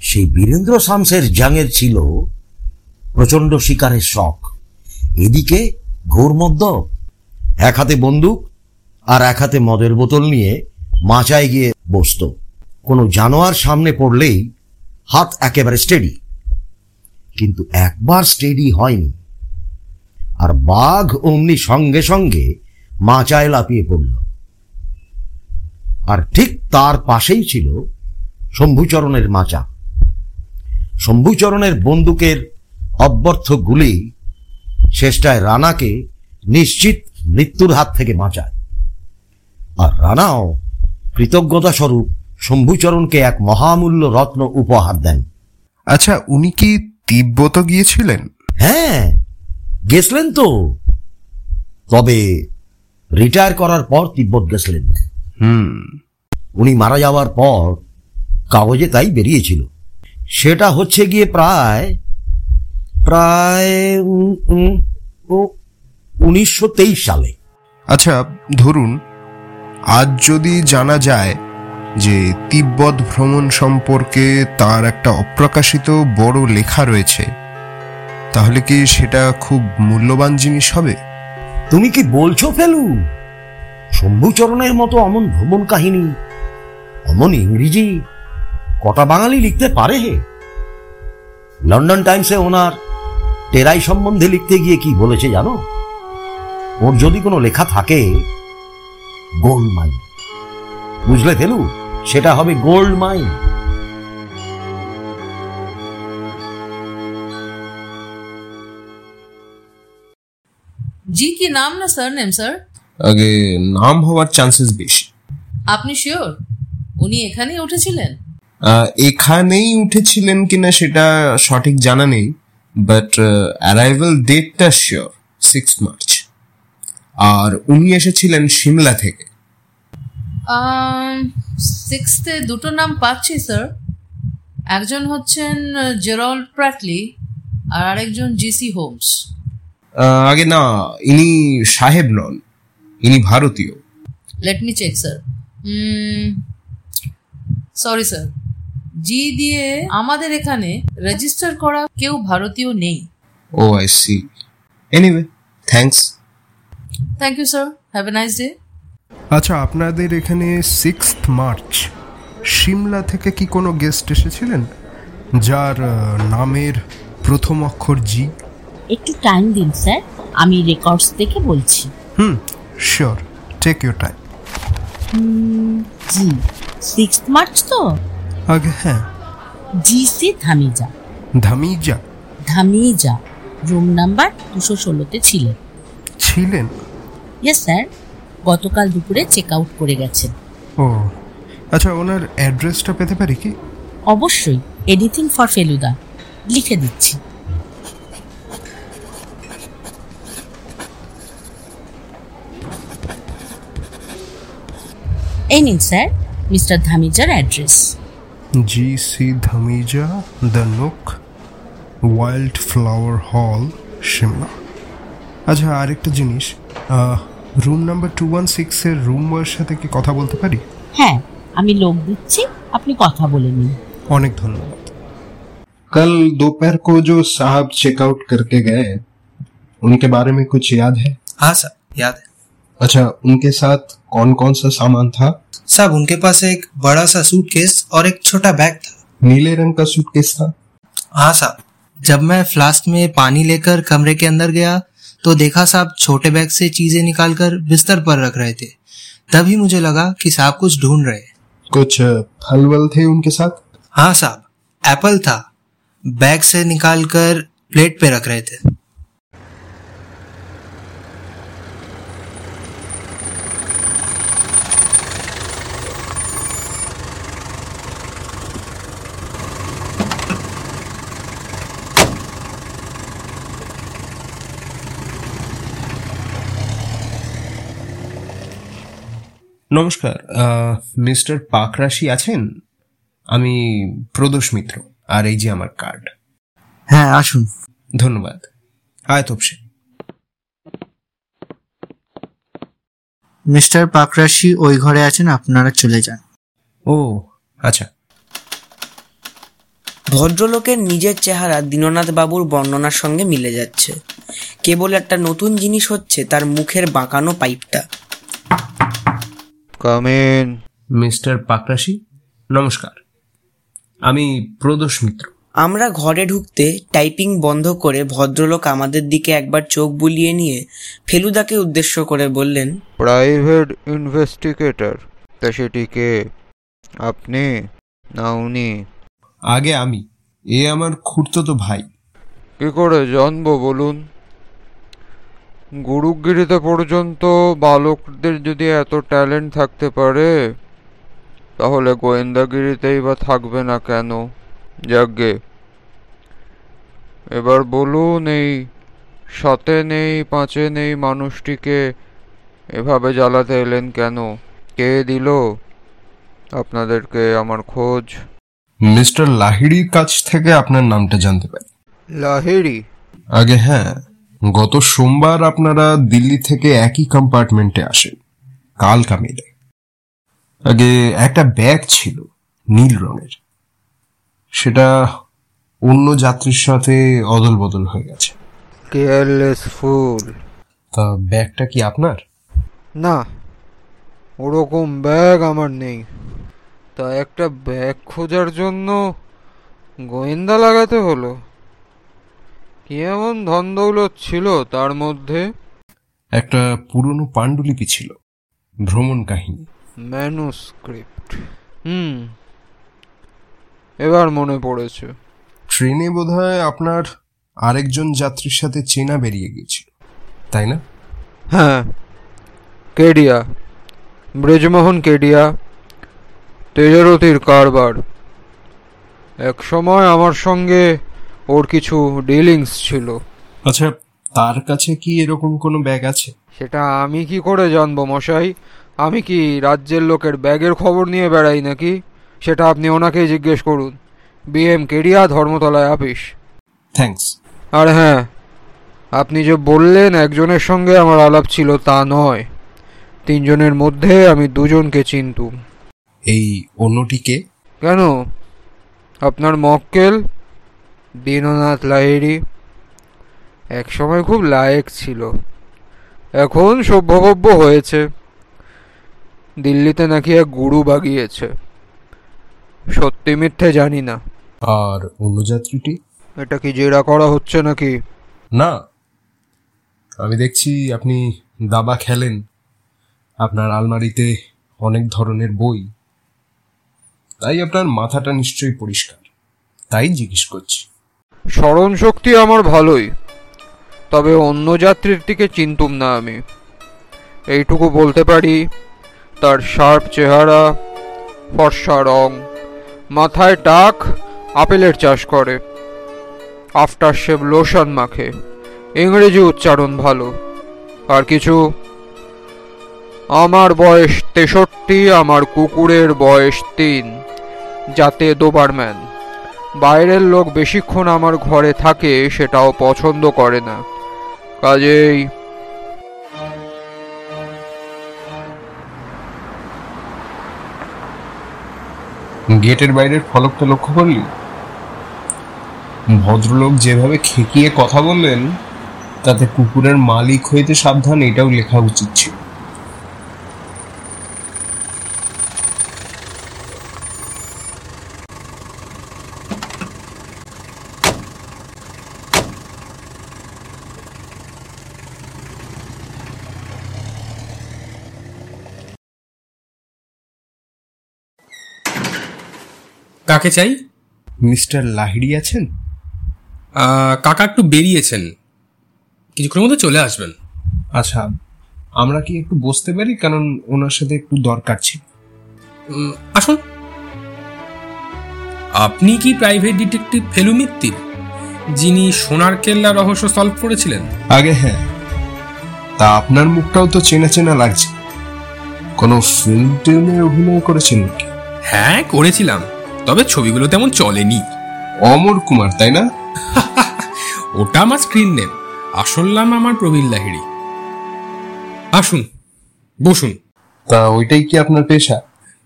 [0.00, 1.96] সেই বীরেন্দ্র শামসের জাঙের ছিল
[3.12, 4.56] প্রচণ্ড শিকারের শখ।
[5.16, 5.72] এদিকে
[6.08, 6.88] ঘোর ঘোরমদ্য
[7.60, 8.48] এক হাতে বন্দুক
[9.06, 10.66] আর এক হাতে মদের বোতল নিয়ে
[11.08, 12.30] মাচায় গিয়ে বসত।
[12.82, 14.50] কোনো জানোয়ার সামনে পড়লেই
[15.08, 16.16] হাত একেবারে স্টেডি
[17.38, 19.12] কিন্তু একবার স্টেডি হয়নি।
[20.38, 22.54] আর বাঘ অমনি সঙ্গে সঙ্গে
[23.00, 24.16] মাচায় লাপিয়ে পড়ল।
[26.08, 27.68] আর ঠিক তার পাশেই ছিল
[28.52, 29.66] শম্ভুচরণের মাচা।
[31.00, 32.56] শম্ভুচরণের বন্দুকের
[32.98, 34.10] অব্যর্থ গুলি
[34.92, 36.08] শেষটায় রানাকে
[36.46, 38.50] নিশ্চিত মৃত্যুর হাত থেকে বাঁচায়।
[39.78, 40.58] আর রানাও
[41.16, 45.22] কৃতজ্ঞতা স্বরূপ শম্ভুচরণকে এক মহামূল্য রত্ন উপহার দেন।
[45.86, 48.28] আচ্ছা উনি কি তিব্বত গিয়েছিলেন?
[48.52, 49.12] হ্যাঁ
[49.90, 50.76] গেছলেন তো।
[51.90, 52.46] তবে
[53.16, 54.88] রিটায়ার করার পর তিব্বত গেছিলেন।
[55.40, 55.98] হুম।
[56.54, 57.74] উনি মারা যাওয়ার পর
[58.50, 59.64] কাগজে তাই বেরিয়েছিল।
[60.28, 61.94] সেটা হচ্ছে গিয়ে প্রায়
[63.04, 64.02] প্রায়
[66.20, 67.32] উনিশশো তেইশ সালে।
[67.86, 68.24] আচ্ছা
[68.56, 68.98] ধরুন
[69.86, 71.34] আজ যদি জানা যায়
[71.96, 77.24] যে তিব্বত ভ্রমণ সম্পর্কে তার একটা অপ্রকাশিত বড় লেখা রয়েছে
[78.32, 80.94] তাহলে কি সেটা খুব মূল্যবান জিনিস হবে?
[81.70, 82.96] তুমি কি বলছো ফেলু?
[83.92, 86.12] শম্ভুচরণের মতো অমন ভ্রমণ কাহিনী
[87.06, 88.00] অমন ইংরেজি
[88.82, 90.20] কটা বাঙালি লিখতে পারে হে?
[91.66, 92.72] লন্ডন টাইমসে ওনার
[93.52, 95.62] টেরাই সম্বন্ধে লিখতে গিয়ে কি বলেছে জানো?
[96.80, 98.00] ওর যদি কোনো লেখা থাকে
[99.40, 99.92] গোল্ড মাইন
[101.08, 101.60] বুঝলে ফেলু
[102.06, 103.24] সেটা হবে গোল্ড মাইন
[111.10, 112.52] জি কি নাম না স্যার নেম স্যার
[113.00, 113.30] আগে
[113.72, 115.04] নাম হওয়ার চান্সেস বেশি।
[115.66, 116.28] আপনি শিওর
[117.00, 118.10] উনি এখানেই উঠেছিলেন?
[118.62, 121.06] আহ, এখানেই উঠেছিলেন কিনা সেটা
[121.38, 122.26] সঠিক জানা নেই
[122.74, 123.10] বাট
[123.60, 125.10] অ্যারাইভাল ডেটটা শিওর
[125.42, 126.08] সিক্স মার্চ
[127.20, 129.24] আর উনি এসেছিলেন সিমলা থেকে।
[131.88, 133.64] সিক্সথে দুটো নাম পাচ্ছি স্যার
[134.76, 135.56] একজন হচ্ছেন
[136.04, 137.00] জেরল্ড প্র্যাটলি
[137.74, 139.08] আর আরেকজন জিসি হোমস
[140.30, 140.62] আগে না
[141.10, 141.30] ইনি
[141.76, 142.34] সাহেব নন
[143.00, 143.72] ইনি ভারতীয়।
[144.46, 145.16] Let me check sir
[147.82, 148.26] sorry sir
[149.06, 149.64] G দিয়ে
[150.00, 150.70] আমাদের এখানে
[151.08, 152.98] রেজিস্টার করা কেউ ভারতীয় নেই।
[153.52, 154.16] ও I see
[154.92, 155.22] anyway
[155.68, 155.98] thanks
[157.20, 158.48] thank you sir have a nice day
[159.30, 161.70] আচ্ছা আপনাদের এখানে সিক্সথ মার্চ
[162.44, 164.62] সিমলা থেকে কি কোনো গেস্ট এসেছিলেন?
[165.40, 165.76] যার
[166.30, 166.74] নামের
[167.26, 168.24] প্রথম অক্ষর জি
[168.88, 170.00] একটু টাইম দিন স্যার
[170.32, 172.34] আমি রেকর্ডস দেখে বলছি। হুম
[172.78, 173.16] sure
[173.60, 174.16] take your time
[176.12, 176.26] G
[176.82, 177.80] six March তো?
[178.46, 179.00] আগে হ্যাঁ।
[179.84, 180.86] জি সে ধামিজা।
[181.40, 181.96] ধামিজা?
[182.46, 183.14] ধামিজা।
[183.68, 185.54] রুম নাম্বার দুশো ষোলোতে ছিলেন।
[186.18, 186.66] ছিলেন?
[187.42, 187.84] ইয়েস স্যার
[188.44, 190.30] গতকাল দুপুরে চেক আউট করে গেছেন।
[190.78, 190.86] ও।
[191.72, 193.52] আচ্ছা ওনার অ্যাড্রেসটা পেতে পারি কি?
[194.06, 195.94] অবশ্যই। এনিথিং ফর ফেলুদা
[196.48, 197.16] লিখে দিচ্ছি।
[205.48, 206.06] এই নিন sir
[206.50, 207.96] mister ধামিজার address
[208.66, 211.00] G C Dhamija the Nook
[212.16, 213.62] Wild Flower Hall
[214.02, 214.48] Shimla
[215.46, 216.46] আচ্ছা আরেকটা জিনিস।
[217.63, 220.57] রুম নাম্বার টু ওয়ান সিক্সের রুম বয়ের সাথে কি কথা বলতে পারি
[220.99, 221.15] হ্যাঁ
[221.59, 222.41] আমি লোক দিচ্ছি
[222.77, 223.71] আপনি কথা বলে নিন
[224.09, 224.79] অনেক ধন্যবাদ
[225.91, 228.85] कल दोपहर को जो साहब चेकआउट करके गए
[229.81, 232.23] उनके बारे में कुछ याद है हाँ सर याद है
[232.79, 235.29] अच्छा उनके साथ कौन कौन सा सामान था
[235.67, 239.83] साहब उनके पास एक बड़ा सा सूटकेस और एक छोटा बैग था नीले रंग का
[239.85, 240.51] सूटकेस था
[241.13, 241.57] हाँ साहब
[241.99, 244.73] जब मैं फ्लास्क में पानी लेकर कमरे के अंदर गया
[245.24, 248.66] तो देखा साहब छोटे बैग से चीज़ें निकालकर बिस्तर पर रख रहे थे।
[249.32, 251.20] तभी मुझे लगा कि साहब कुछ ढूंढ रहे
[251.70, 252.00] कुछ
[252.44, 253.50] फल वल थे उनके साथ?
[253.90, 254.42] हाँ साहब
[254.84, 255.52] एप्पल था।
[256.04, 257.40] बैग से निकालकर
[257.72, 258.56] प्लेट पे रख रहे थे।
[279.72, 280.14] নমস্কার
[280.98, 282.48] মিস্টার পাকরাশি আছেন?
[283.26, 283.54] আমি
[284.12, 286.08] প্রদোষ মিত্র আর এই যে আমার কার্ড।
[286.86, 287.46] হ্যাঁ আসুন।
[287.96, 288.40] ধন্যবাদ।
[289.06, 289.56] আয় তপসে।
[293.46, 296.18] মিস্টার পাকরাশি ওই ঘরে আছেন আপনারা চলে যান।
[296.86, 297.22] ও
[297.58, 297.86] আচ্ছা।
[300.08, 303.92] ভদ্রলোকের নিজের চেহারা দীননাথ বাবুর বর্ণনার সঙ্গে মিলে যাচ্ছে।
[304.62, 307.82] কেবল একটা নতুন জিনিস হচ্ছে তার মুখের বাঁকানো পাইপটা।
[309.80, 312.00] কামেন মিস্টার পাকরাশি
[312.50, 312.90] নমস্কার।
[314.00, 320.32] আমি প্রদোষ মিত্র। আমরা ঘরে ঢুকতে টাইপিং বন্ধ করে ভদ্রলোক আমাদের দিকে একবার চোখ বুলিয়ে
[320.32, 320.66] নিয়ে
[321.06, 324.94] ফেলুদাকে উদ্দেশ্য করে বললেন প্রাইভেট ইনভেস্টিগেটর
[325.40, 326.24] তা সেটিকে
[326.98, 327.62] আপনি?
[328.14, 328.84] না উনি?
[329.42, 330.08] আগে আমি।
[330.44, 331.82] এ আমার খুঁড়তো তো ভাই।
[332.58, 334.08] কি করে জানব বলুন?
[335.72, 337.24] গুরুগিরিতে পর্যন্ত
[337.58, 340.54] বালকদের যদি এত ট্যালেন্ট থাকতে পারে
[341.58, 344.28] তাহলে গোয়েন্দাগিরিতেই বা থাকবে না কেন?
[344.86, 345.38] যাজ্ঞে
[347.30, 348.66] এবার বলুন এই
[349.32, 351.92] সাতে নেই পাঁচে নেই মানুষটিকে
[352.68, 354.36] এভাবে জ্বালাতে এলেন কেন?
[354.76, 355.28] কে দিল?
[356.52, 358.14] আপনাদেরকে আমার খোঁজ।
[358.82, 361.68] মিস্টার লাহিড়ির কাছ থেকে আপনার নামটা জানতে পারি।
[362.08, 362.82] লাহিড়ি?
[363.28, 364.09] আগে হ্যাঁ।
[364.42, 368.14] গত সোমবার আপনারা দিল্লি থেকে একই কম্পার্টমেন্টে আসেন
[368.78, 369.54] কালকা মিলে
[370.64, 372.22] আগে একটা ব্যাগ ছিল
[372.68, 373.34] নীল রঙের।
[374.50, 375.08] সেটা
[375.82, 378.34] অন্য যাত্রীর সাথে অদল বদল হয়ে গেছে।
[378.90, 380.32] কেয়ারলেস ফুল
[380.92, 382.16] তা ব্যাগটা কি আপনার?
[382.96, 383.24] না
[384.38, 386.04] ওরকম ব্যাগ আমার নেই।
[386.96, 389.14] তা একটা ব্যাগ খোঁজার জন্য
[390.00, 391.36] গোয়েন্দা লাগাতে হলো।
[392.90, 395.40] কি এমন ধন দৌলত ছিল তার মধ্যে?
[396.32, 398.08] একটা পুরনো পাণ্ডুলিপি ছিল
[398.76, 399.64] ভ্রমণ কাহিনী।
[400.12, 401.28] ম্যানুস্ক্রিপ্ট।
[401.86, 402.14] হুম
[403.98, 405.06] এবার মনে পড়েছে।
[405.68, 407.02] ট্রেনে বোধহয় আপনার
[407.56, 409.86] আরেকজন যাত্রীর সাথে চেনা বেরিয়ে গিয়েছিল
[410.52, 410.76] তাই না?
[411.52, 411.80] হ্যাঁ
[412.96, 413.36] কেডিয়া
[414.36, 415.42] ব্রেজমোহন কেডিয়া
[416.74, 417.92] তেজারতির কারবার।
[419.50, 420.82] এক সময় আমার সঙ্গে
[421.48, 423.18] ওর কিছু ডিলিংস ছিল।
[423.64, 423.90] আচ্ছা
[424.34, 426.32] তার কাছে কি এরকম কোনো ব্যাগ আছে?
[426.58, 428.54] সেটা আমি কি করে জানব মশাই?
[428.96, 432.00] আমি কি রাজ্যের লোকের ব্যাগের খবর নিয়ে বেড়াই নাকি?
[432.40, 433.96] সেটা আপনি ওনাকেই জিজ্ঞেস করুন।
[434.48, 436.18] বিএম কেডিয়া ধর্মতলায় আপিস।
[436.94, 437.40] থ্যাঙ্কস
[437.72, 438.26] আর হ্যাঁ
[439.10, 442.44] আপনি যে বললেন একজনের সঙ্গে আমার আলাপ ছিল তা নয়।
[443.26, 445.56] তিনজনের মধ্যে আমি দুজনকে চিনতুম।
[446.24, 447.42] এই অন্যটিকে?
[447.80, 448.24] কেন?
[449.20, 450.22] আপনার মক্কেল
[451.16, 452.40] দীননাথ লাহিড়ি।
[453.68, 455.30] এক সময় খুব লায়েক ছিল।
[456.32, 458.08] এখন সভ্যভব্য হয়েছে।
[459.58, 461.50] দিল্লিতে নাকি এক গুরু বাগিয়েছে।
[462.92, 464.14] সত্যি মিথ্যে জানি না।
[464.60, 465.98] আর অন্য যাত্রীটি?
[466.36, 468.00] এটা কি জেরা করা হচ্ছে নাকি?
[468.52, 468.82] না।
[470.18, 472.42] আমি দেখছি আপনি দাবা খেলেন।
[473.38, 474.36] আপনার আলমারিতে
[474.78, 475.88] অনেক ধরনের বই।
[477.40, 479.28] তাই আপনার মাথাটা নিশ্চয়ই পরিষ্কার।
[479.88, 480.89] তাই জিজ্ঞেস করছি।
[481.44, 483.10] স্মরণ শক্তি আমার ভালোই,
[484.10, 486.40] তবে অন্য যাত্রীর দিকে চিনতুম না আমি।
[487.46, 488.68] এইটুকু বলতে পারি,
[489.40, 490.74] তার শার্প চেহারা,
[491.56, 492.40] ফর্সা রং,
[493.10, 493.94] মাথায় টাক,
[494.54, 495.58] আপেলের চাষ করে।
[496.74, 498.32] আফটার শেভ লোশন মাখে,
[498.94, 500.32] ইংরেজি উচ্চারণ ভালো।
[501.08, 501.72] আর কিছু?
[503.28, 507.20] আমার বয়স তেষট্টি, আমার কুকুরের বয়স তিন
[507.96, 509.09] যাতে দোবারম্যান।
[509.76, 513.82] বাইরের লোক বেশিক্ষণ আমার ঘরে থাকে সেটাও পছন্দ করে না।
[514.60, 515.28] কাজেই
[522.62, 524.22] গেটের বাইরের ফলকটা লক্ষ্য করলি?
[526.22, 528.50] ভদ্রলোক যেভাবে খেকিয়ে কথা বললেন,
[529.24, 532.32] তাতে কুকুরের মালিক হইতে সাবধান, এটাও লেখা উচিত ছিল।
[553.30, 553.70] কাকে চাই?
[554.42, 555.62] মিস্টার লাহিড়ি আছেন?
[557.22, 558.22] কাকা একটু বেরিয়েছেন।
[559.36, 560.30] কিছুক্ষণের মধ্যে চলে আসবেন।
[560.92, 561.20] আচ্ছা
[562.02, 563.12] আমরা কি একটু বসতে পারি?
[563.16, 565.00] কারণ ওনার সাথে একটু দরকার ছিল।
[566.34, 566.56] আসুন।
[568.86, 570.96] আপনি কি প্রাইভেট ডিটেকটিভ ফেলু মিত্তির
[571.74, 574.02] যিনি সোনার কেল্লা রহস্য সলভ করেছিলেন?
[574.28, 574.78] আগে হ্যাঁ
[575.98, 577.88] তা আপনার মুখটাও তো চেনা চেনা লাগছে।
[578.96, 581.26] কোনো ফিল্ম টিল্মে অভিনয় করেছেন নাকি?
[581.62, 582.60] হ্যাঁ করেছিলাম।
[583.10, 584.40] তবে ছবিগুলো তেমন চলেনি।
[585.00, 586.00] অমর কুমার তাই না?
[587.54, 588.48] ওটা আমার স্ক্রিন নেম
[588.92, 590.38] আসল নাম আমার প্রবীর লাহিড়ি।
[591.92, 592.24] আসুন
[593.04, 593.38] বসুন।
[593.88, 595.20] তা ওইটাই কি আপনার পেশা?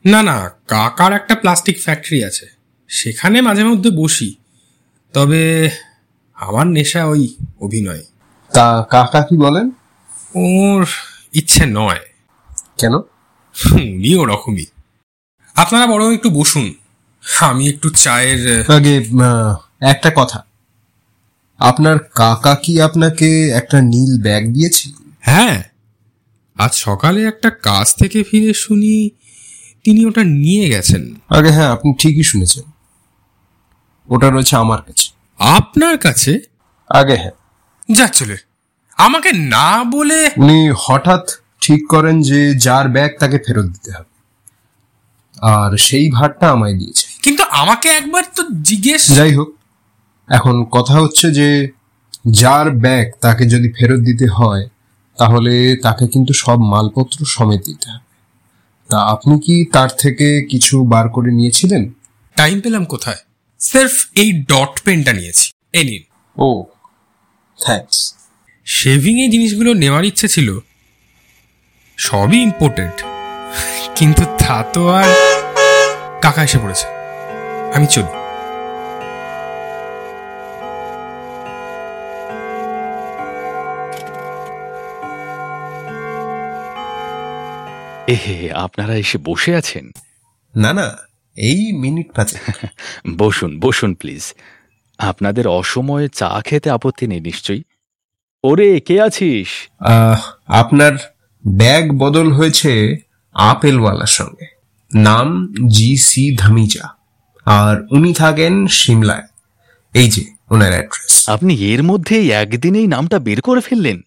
[0.05, 2.47] না না কাকার একটা প্লাস্টিক ফ্যাক্টরি আছে।
[2.89, 4.35] সেখানে মাঝে মধ্যে বসি।
[5.13, 5.71] তবে
[6.35, 8.03] আমার নেশা ওই অভিনয়।
[8.53, 9.71] তা কাকা কি বলেন?
[10.35, 10.87] ওর
[11.35, 12.01] ইচ্ছে নয়।
[12.79, 12.95] কেন?
[12.95, 14.67] উনি ওরকমই।
[15.55, 16.75] আপনারা বরং একটু বসুন।
[17.41, 19.03] আমি একটু চায়ের আগে
[19.81, 20.45] একটা কথা।
[21.59, 24.93] আপনার কাকা কি আপনাকে একটা নীল ব্যাগ দিয়েছিল?
[25.21, 25.63] হ্যাঁ।
[26.59, 29.11] আজ সকালে একটা কাজ থেকে ফিরে শুনি
[29.85, 32.63] তিনি ওটা নিয়ে গেছেন। আগে হ্যাঁ আপনি ঠিকই শুনেছেন।
[34.09, 36.41] ওটা রয়েছে আমার কাছে। আপনার কাছে?
[36.89, 37.31] আগে হ্যাঁ।
[37.93, 38.37] যা চলে।
[38.97, 44.15] আমাকে না বলে উনি হঠাৎ ঠিক করেন যে যার ব্যাগ তাকে ফেরত দিতে হবে।
[45.41, 47.14] আর সেই ভারটা আমায় দিয়েছে।
[47.55, 49.51] আমাকে একবার তো জিজ্ঞেস যাই হোক
[50.29, 51.69] এখন কথা হচ্ছে যে
[52.31, 54.69] যার ব্যাগ তাকে যদি ফেরত দিতে হয়
[55.19, 58.05] তাহলে তাকে কিন্তু সব মালপত্র সমেত দিতে হবে।
[58.91, 61.93] তা আপনি কি তার থেকে কিছু বার করে নিয়েছিলেন?
[62.37, 63.17] টাইম পেলাম কোথায়?
[63.61, 66.03] সির্ফ এই ডট পেনটা নিয়েছি। এ নিন।
[66.37, 66.65] ও
[67.59, 68.15] থ্যাঙ্কস।
[68.67, 70.59] শেভিং এই জিনিসগুলো নেওয়ার ইচ্ছে ছিল।
[71.99, 72.97] সবই ইম্পর্টেন্ট
[73.95, 75.09] কিন্তু তা তো আর
[76.23, 76.94] কাকা এসে পড়েছে।
[77.75, 78.07] আমি চলি।
[88.07, 89.91] এহে আপনারা এসে বসে আছেন?
[90.57, 90.97] না না
[91.37, 92.39] এই মিনিট পাঁচে
[93.19, 94.35] বসুন বসুন প্লিজ।
[94.99, 97.63] আপনাদের অসময়ে চা খেতে আপত্তি নেই নিশ্চয়ই?
[98.45, 99.49] ওরে কে আছিস?
[100.49, 100.93] আপনার
[101.47, 102.97] ব্যাগ বদল হয়েছে
[103.35, 104.47] আপেলওয়ালার সঙ্গে।
[104.95, 107.04] নাম জি সি ধামিজা।
[107.45, 109.23] আর উনি থাকেন সিমলায়।
[109.95, 114.01] এই যে ওনার অ্যাড্রেস। আপনি এর মধ্যেই একদিনেই নামটা বের করে ফেললেন।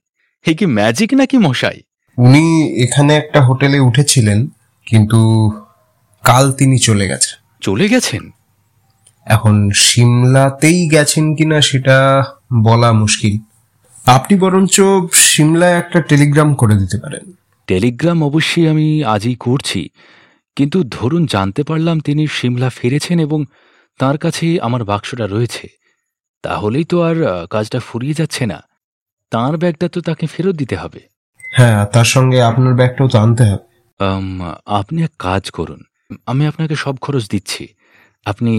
[0.47, 1.81] হে কি ম্যাজিক নাকি মশাই?
[2.17, 4.47] উনি এখানে একটা হোটেলে উঠেছিলেন
[4.85, 5.51] কিন্তু
[6.23, 8.31] কাল তিনি চলে গেছেন। চলে গেছেন?
[9.25, 12.23] এখন সিমলাতেই গেছেন কিনা সেটা
[12.63, 13.37] বলা মুশকিল।
[14.05, 14.81] আপনি বরঞ্চ
[15.13, 17.31] সিমলায় একটা টেলিগ্রাম করে দিতে পারেন।
[17.67, 19.89] টেলিগ্রাম অবশ্যই আমি আজই করছি।
[20.57, 23.39] কিন্তু ধরুন জানতে পারলাম তিনি সিমলা ফিরেছেন এবং
[23.99, 25.65] তার কাছে আমার বাক্সটা রয়েছে।
[26.43, 27.17] তাহলেই তো আর
[27.49, 28.59] কাজটা ফুরিয়ে যাচ্ছে না।
[29.31, 31.01] তার ব্যাগটা তো তাকে ফেরত দিতে হবে।
[31.57, 33.65] হ্যাঁ তার সঙ্গে আপনার ব্যাগটাও তো আনতে হবে
[34.79, 35.81] আপনি এক কাজ করুন।
[36.25, 37.63] আমি আপনাকে সব খরচ দিচ্ছি।
[38.25, 38.53] আপনি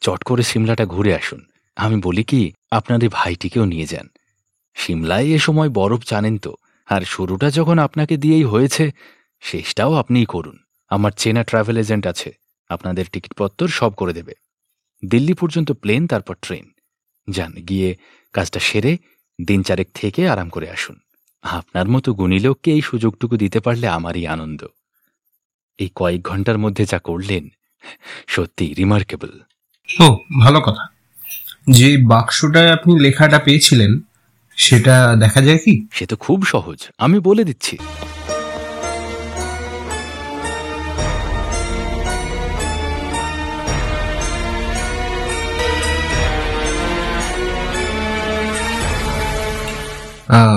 [0.00, 1.40] চট করে সিমলাটা ঘুরে আসুন।
[1.76, 2.42] আমি বলি কি
[2.78, 4.06] আপনার এই ভাইটিকেও নিয়ে যান।
[4.76, 6.52] সিমলায় এ সময় বরফ জানেন তো
[6.88, 8.84] আর শুরুটা যখন আপনাকে দিয়েই হয়েছে
[9.42, 10.56] শেষটাও আপনিই করুন।
[10.90, 12.32] আমার চেনা ট্রাভেল এজেন্ট আছে।
[12.68, 14.34] আপনাদের টিকিটপত্র সব করে দেবে।
[15.08, 16.70] দিল্লি পর্যন্ত প্লেন তারপর ট্রেন।
[17.28, 17.96] যান গিয়ে
[18.32, 18.98] কাজটা সেরে
[19.46, 20.98] দিন চারেক থেকে আরাম করে আসুন।
[21.42, 24.66] আপনার মতো গুণী লোককে এই সুযোগটুকু দিতে পারলে আমারই আনন্দ।
[25.78, 27.48] এই কয়েক ঘণ্টার মধ্যে যা করলেন
[28.26, 29.40] সত্যি রিমার্কেবল
[30.00, 30.84] ও ভালো কথা।
[31.70, 34.00] যে বাক্সটায় আপনি লেখাটা পেয়েছিলেন
[34.56, 35.86] সেটা দেখা যায় কি?
[35.92, 37.78] সে তো খুব সহজ আমি বলে দিচ্ছি।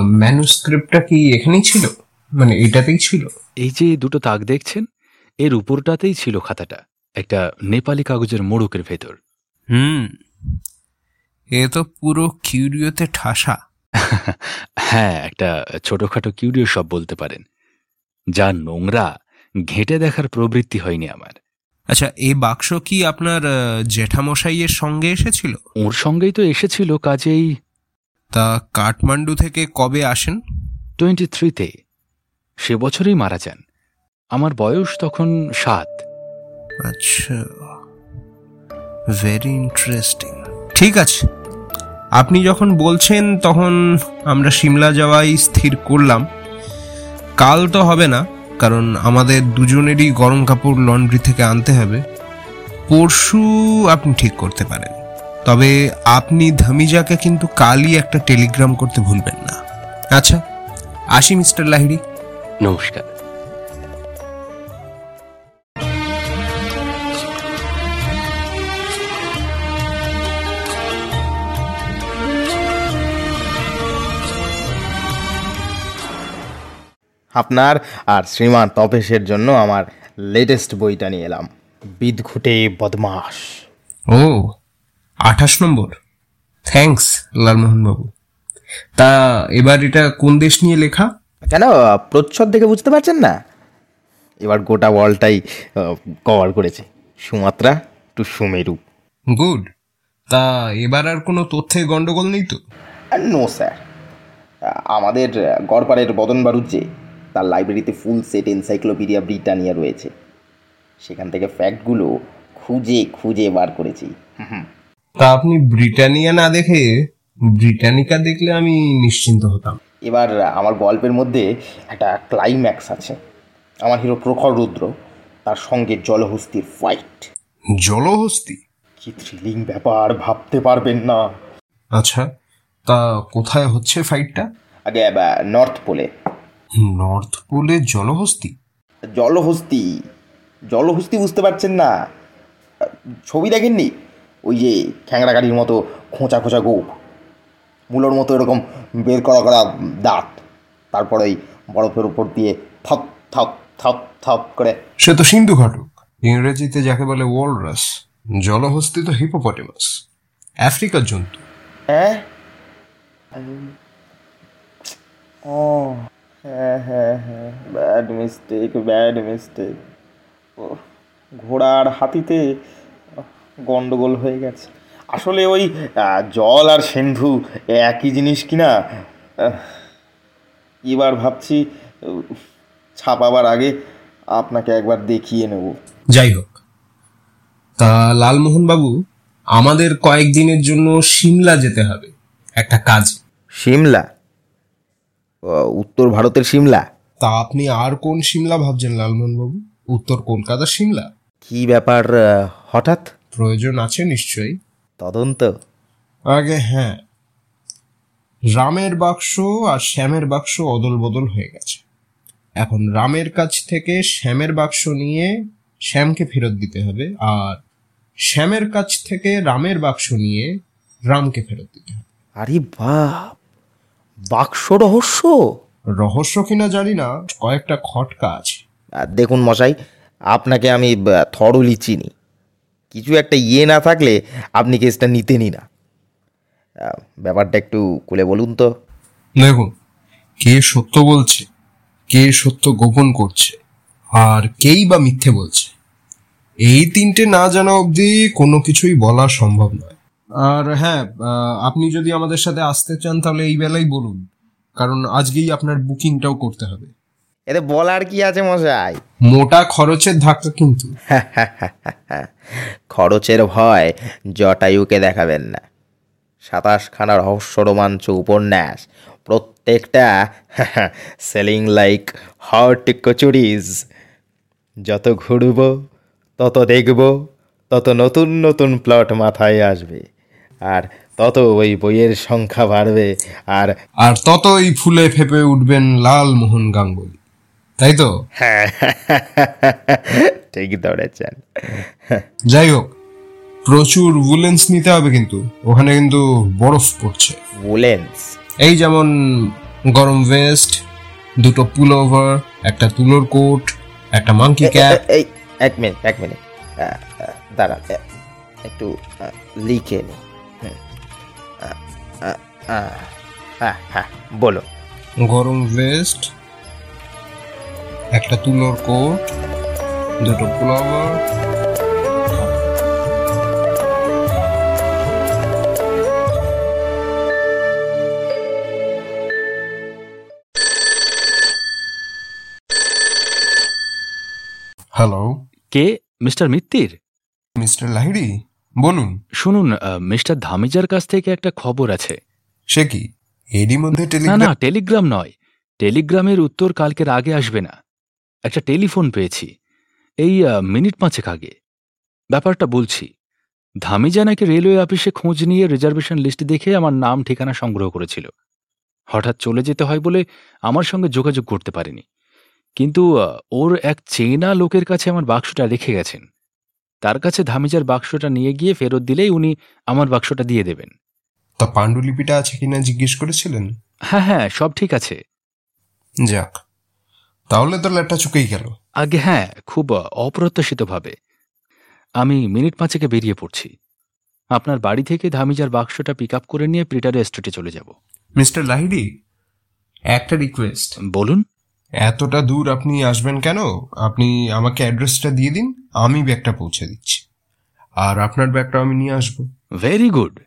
[0.01, 1.87] ম্যানুস্ক্রিপ্টটা কি এখানেই ছিল?
[2.33, 3.27] মানে এটাতেই ছিল?
[3.55, 4.85] এই যে দুটো তাক দেখছেন
[5.37, 6.77] এর উপরটাতেই ছিল খাতাটা
[7.15, 9.15] একটা নেপালি কাগজের মোড়কের ভেতর।
[9.69, 10.07] হুম।
[11.51, 13.57] এ তো পুরো কিউরিওতে ঠাসা।
[14.79, 17.43] হ্যাঁ একটা ছোটখাটো কিউরিও সব বলতে পারেন।
[18.29, 19.17] যা নোংরা
[19.67, 21.31] ঘেঁটে দেখার প্রবৃত্তি হয়নি আমার।
[21.87, 23.41] আচ্ছা এই বাক্স কি আপনার
[23.87, 25.53] জেঠামশাইয়ের সঙ্গে এসেছিল?
[25.75, 27.55] ওর সঙ্গেই তো এসেছিল কাজেই
[28.33, 30.41] তা কাঠমান্ডু থেকে কবে আসেন?
[30.97, 31.71] টোয়েন্টি থ্রিতে।
[32.57, 33.57] সে বছরেই মারা যান।
[34.29, 35.87] আমার বয়স তখন সাত।
[36.85, 37.33] আচ্ছা।
[39.21, 40.43] ভেরি ইন্টারেস্টিং
[40.75, 41.27] ঠিক আছে।
[42.11, 46.27] আপনি যখন বলছেন তখন আমরা সিমলা যাওয়াই স্থির করলাম।
[47.37, 48.25] কাল তো হবে না
[48.59, 52.01] কারণ আমাদের দুজনেরই গরম কাপড় লন্ড্রি থেকে আনতে হবে।
[52.87, 53.43] পরশু
[53.87, 55.02] আপনি ঠিক করতে পারেন।
[55.45, 59.55] তবে আপনি ধামিজাকে কিন্তু কালই একটা টেলিগ্রাম করতে ভুলবেন না।
[60.17, 60.41] আচ্ছা
[61.07, 61.97] আসি মিস্টার লাহিড়ি।
[62.61, 63.03] নমস্কার।
[77.33, 77.75] আপনার
[78.07, 79.83] আর শ্রীমান তপেশের জন্য আমার
[80.19, 81.47] লেটেস্ট বইটা নিয়ে এলাম।
[81.99, 83.35] বিদঘুটে বদমাস
[84.09, 84.49] ও
[85.29, 85.89] আঠাশ নম্বর।
[86.65, 88.05] থ্যাঙ্কস লালমোহনবাবু।
[88.95, 89.09] তা
[89.51, 91.05] এবার এটা কোন দেশ নিয়ে লেখা?
[91.49, 91.63] কেন?
[92.11, 93.33] প্রচ্ছদ দেখে বুঝতে পারছেন না?
[94.39, 95.41] এবার গোটা ওয়ার্ল্ডটাই
[96.25, 96.83] কভার করেছে।
[97.17, 97.71] Sumatra
[98.15, 98.75] to Sumeru.
[99.27, 99.61] গুড
[100.29, 100.43] তা
[100.85, 102.57] এবার আর কোনো তথ্যে গন্ডগোল নেই তো?
[103.17, 103.73] নো স্যার
[104.85, 105.29] আমাদের
[105.67, 106.81] গড়পাড়ের বদন বারুজ্জে
[107.33, 110.09] তার লাইব্রেরিতে ফুল সেট এনসাইক্লোপিডিয়া ব্রিটানিয়া রয়েছে।
[110.99, 112.19] সেখান থেকে ফ্যাক্টগুলো
[112.55, 114.07] খুঁজে খুঁজে বার করেছি।
[114.39, 114.63] হুম।
[115.19, 116.81] তা আপনি ব্রিটানিয়া না দেখে
[117.59, 121.43] ব্রিটানিকা দেখলে আমি নিশ্চিন্ত হতাম। এবার আমার গল্পের মধ্যে
[121.87, 123.13] একটা ক্লাইম্যাক্স আছে।
[123.79, 124.81] আমার হিরো প্রখর রুদ্র
[125.45, 127.15] তার সঙ্গে জলহস্তির ফাইট
[127.87, 128.57] জলহস্তি?
[129.01, 131.19] কি থ্রিলিং ব্যাপার ভাবতে পারবেন না।
[131.91, 132.21] আচ্ছা
[132.87, 132.97] তা
[133.35, 134.43] কোথায় হচ্ছে ফাইটটা
[134.85, 135.01] আগে
[135.55, 136.05] নর্থ পোলে
[137.01, 138.49] নর্থ পোলে জলহস্তি?
[139.03, 139.83] জলহস্তি।
[140.61, 141.89] জলহস্তি বুঝতে পারছেন না।
[143.25, 143.87] ছবি দেখেননি?
[144.43, 144.71] ওই যে
[145.07, 145.75] খ্যাংরা গাড়ির মতো
[146.11, 146.85] খোঁচা খোঁচা গোপ।
[147.89, 148.61] মূলোর মতো এরকম
[148.95, 149.59] বের করা করা
[150.01, 150.27] দাঁত।
[150.93, 151.35] তারপর ওই
[151.73, 152.51] বরফের উপর দিয়ে
[152.83, 153.01] থপ
[153.31, 155.87] থপ থপ থপ করে সে তো সিন্ধু ঘটক।
[156.23, 157.83] ইংরেজিতে যাকে বলে ওয়ালরাস
[158.39, 159.85] জলহস্তি তো হিপোপটেমাস
[160.57, 161.39] আফ্রিকার জন্তু।
[161.87, 162.13] হ্যাঁ?
[165.43, 165.59] ও
[166.43, 169.75] হ্যাঁ হ্যাঁ হ্যাঁ ব্যাড মিস্টেক ব্যাড মিস্টেক
[170.57, 170.75] ও
[171.31, 172.39] ঘোড়ার হাতিতে
[173.57, 174.67] গন্ডগোল হয়ে গেছে।
[175.07, 175.63] আসলে ওই
[176.33, 177.31] জল আর সিন্ধু
[177.89, 178.69] একই জিনিস কিনা?
[180.83, 181.57] এবার ভাবছি
[182.97, 183.69] ছাপাবার আগে
[184.39, 185.65] আপনাকে একবার দেখিয়ে নেব।
[186.09, 186.49] যাই হোক
[187.79, 187.91] তা
[188.21, 188.89] লালমোহন বাবু
[189.47, 192.07] আমাদের কয়েকদিনের জন্য সিমলা যেতে হবে।
[192.61, 193.05] একটা কাজ।
[193.61, 194.03] সিমলা?
[195.81, 196.81] উত্তর ভারতের সিমলা?
[197.21, 199.57] তা আপনি আর কোন সিমলা ভাবছেন লালমোহন বাবু
[199.95, 201.05] উত্তর কলকাতা সিমলা?
[201.45, 202.03] কি ব্যাপার
[202.71, 203.01] হঠাৎ?
[203.35, 204.57] প্রয়োজন আছে নিশ্চয়ই।
[204.99, 205.51] তদন্ত।
[206.23, 206.97] আগে হ্যাঁ
[208.55, 211.77] রামের বাক্স আর শ্যামের বাক্স অদল বদল হয়ে গেছে।
[212.53, 215.43] এখন রামের কাছ থেকে শ্যামের বাক্স নিয়ে
[215.81, 217.61] শ্যামকে ফেরত দিতে হবে আর
[218.17, 220.57] শ্যামের কাছ থেকে রামের বাক্স নিয়ে
[221.07, 222.03] রামকে ফেরত দিতে হবে।
[222.33, 223.37] আরে বাপ
[224.29, 225.21] বাক্স রহস্য?
[225.87, 229.73] রহস্য কিনা জানি না কয়েকটা খটকা আছে। আর দেখুন মশাই
[230.19, 230.95] আপনাকে আমি
[231.31, 232.09] থরলি চিনি।
[232.93, 234.13] কিছু একটা ইয়ে না থাকলে
[234.59, 235.61] আপনি কেসটা নিতেনই না।
[237.23, 238.67] ব্যাপারটা একটু খুলে বলুন তো।
[239.35, 239.69] দেখুন
[240.39, 241.41] কে সত্য বলছে
[242.09, 243.51] কে সত্য গোপন করছে
[244.11, 245.65] আর কেই বা মিথ্যে বলছে
[246.59, 249.97] এই তিনটে না জানা অবধি কোনো কিছুই বলা সম্ভব নয়।
[250.49, 251.01] আর হ্যাঁ
[251.67, 254.17] আপনি যদি আমাদের সাথে আসতে চান তাহলে এই বেলাই বলুন
[254.77, 256.87] কারণ আজকেই আপনার বুকিংটাও করতে হবে।
[257.47, 258.95] এতে বলার কি আছে মশাই?
[259.21, 260.87] মোটা খরচের ধাক্কা কিন্তু।
[262.89, 263.93] খরচের ভয়
[264.33, 265.61] জটায়ুকে দেখাবেন না।
[266.41, 268.87] সাতাশখানা রহস্য রোমাঞ্চ উপন্যাস
[269.25, 270.27] প্রত্যেকটা
[271.19, 273.85] সেলিং লাইক হট কচুরিজ।
[274.81, 275.87] যত ঘুরব
[276.37, 277.27] তত দেখব
[277.69, 280.01] তত নতুন নতুন প্লট মাথায় আসবে।
[280.61, 280.83] আর
[281.17, 283.15] তত ওই বইয়ের সংখ্যা বাড়বে
[283.45, 287.22] আর আর ততই ফুলে ফেপে উঠবেন লাল মোহন গাঙ্গুলি।
[287.79, 288.09] তাই তো
[288.39, 288.65] হ্যাঁ।
[290.53, 291.33] ঠিক ধরেছেন।
[292.53, 292.85] যাই হোক
[293.65, 295.37] প্রচুর উলেন্স নিতে হবে কিন্তু
[295.69, 296.21] ওখানে কিন্তু
[296.61, 297.33] বরফ পড়ছে।
[297.75, 298.15] উলেন্স
[298.65, 299.07] এই যেমন
[299.97, 300.71] গরম ভেস্ট
[301.43, 302.31] দুটো পুল ওভার
[302.69, 303.63] একটা তুলোর কোট
[304.11, 305.23] একটা মাংকি ক্যাপ এই
[305.67, 306.39] এক মিনিট এক মিনিট
[307.57, 307.81] দাঁড়ান
[308.67, 308.87] একটু
[309.67, 310.15] লিখে নি।
[313.59, 314.07] হ্যাঁ হ্যাঁ
[314.43, 314.61] বলো
[315.33, 316.21] গরম ভেস্ট
[318.11, 319.31] একটা তুলোর কোট
[320.23, 320.71] দুটো পুল
[334.89, 335.97] হ্যালো কে?
[336.21, 336.99] মিস্টার মিত্তির?
[337.59, 338.41] মিস্টার লাহিড়ি
[338.81, 342.17] বলুন। শুনুন আহ, মিস্টার ধামিজার কাছ থেকে একটা খবর আছে।
[342.67, 343.13] সে কি?
[343.53, 345.31] এরই মধ্যে না না টেলিগ্রাম টেলিগ্রাম নয়।
[345.79, 347.82] টেলিগ্রামের উত্তর কালকের আগে আসবে না।
[348.43, 349.55] একটা টেলিফোন পেয়েছি।
[350.17, 351.51] এই মিনিট পাঁচেক আগে।
[352.29, 353.13] ব্যাপারটা বলছি
[353.79, 358.25] ধামিজা নাকি রেলওয়ে অফিসে খোঁজ নিয়ে রিজার্ভেশন লিস্ট দেখে আমার নাম ঠিকানা সংগ্রহ করেছিল।
[359.05, 360.25] হঠাৎ চলে যেতে হয় বলে
[360.61, 362.01] আমার সঙ্গে যোগাযোগ করতে পারেনি।
[362.75, 363.01] কিন্তু
[363.51, 366.21] ওর এক চেনা লোকের কাছে আমার বাক্সটা রেখে গেছেন।
[367.01, 370.89] তার কাছে ধামিজার বাক্সটা নিয়ে গিয়ে ফেরত দিলেই উনি আমার বাক্সটা দিয়ে দেবেন।
[371.59, 373.65] তা পাণ্ডুলিপিটা আছে কিনা জিজ্ঞেস করেছিলেন?
[373.99, 375.21] হ্যাঁ হ্যাঁ সব ঠিক আছে।
[376.25, 376.57] যাক।
[377.49, 381.15] তাহলে তো ল্যাপটা চুকেই গেল। আগে হ্যাঁ খুব অপ্রত্যাশিতভাবে।
[382.13, 383.77] আমি মিনিট পাঁচেকে বেরিয়ে পড়ছি।
[384.49, 387.93] আপনার বাড়ি থেকে ধামিজার বাক্সটা পিক আপ করে নিয়ে প্রিটার এস্টেটে চলে যাব।
[388.35, 389.21] মিস্টার লাহিড়ি
[390.03, 391.43] একটা রিকোয়েস্ট বলুন।
[391.91, 393.57] এতটা দূর আপনি আসবেন কেন?
[393.97, 397.25] আপনি আমাকে অ্যাড্রেসটা দিয়ে দিন আমি ব্যাগটা পৌঁছে দিচ্ছি।
[397.95, 399.49] আর আপনার ব্যাগটা আমি নিয়ে আসব।
[399.81, 400.39] ভেরি গুড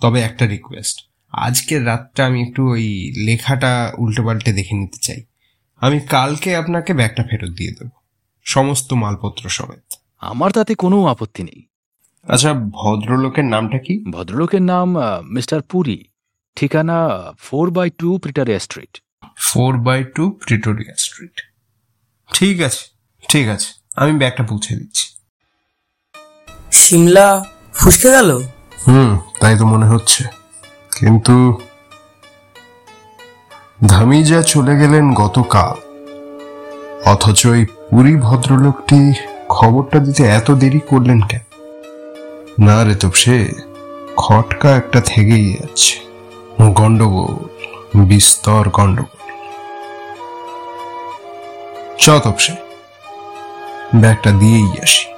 [0.00, 5.24] তবে একটা রিকোয়েস্ট আজকের রাতটা আমি একটু ওই লেখাটা উল্টে পাল্টে দেখে নিতে চাই।
[5.78, 7.90] আমি কালকে আপনাকে ব্যাগটা ফেরত দিয়ে দেবো।
[8.44, 11.66] সমস্ত মালপত্র সমেত। আমার তাতে কোনো আপত্তি নেই।
[12.32, 14.10] আচ্ছা ভদ্রলোকের নামটা কি?
[14.10, 16.04] ভদ্রলোকের নাম মিস্টার পুরী।
[16.56, 17.08] ঠিকানা
[17.38, 19.02] four by two Pretoria Street.
[19.36, 21.40] Four by two Pretoria Street.
[22.34, 22.84] ঠিক আছে
[23.28, 25.06] ঠিক আছে। আমি ব্যাগটা পৌঁছে দিচ্ছি।
[26.72, 28.42] সিমলা ফুসকে গেল?
[28.86, 30.24] হুম তাই তো মনে হচ্ছে।
[30.98, 31.60] কিন্তু
[33.86, 35.74] ধামিজা চলে গেলেন গতকাল।
[37.04, 39.12] অথচ ওই পুরী ভদ্রলোকটি
[39.48, 41.40] খবরটা দিতে এত দেরি করলেন কেন?
[42.64, 43.52] না রে সে
[44.16, 45.98] খটকা একটা থেকেই যাচ্ছে।
[46.72, 47.48] গন্ডগোল
[48.04, 49.30] বিস্তর গন্ডগোল
[51.98, 52.52] চ তপসে,
[53.94, 55.17] ব্যাগটা দিয়েই আসি।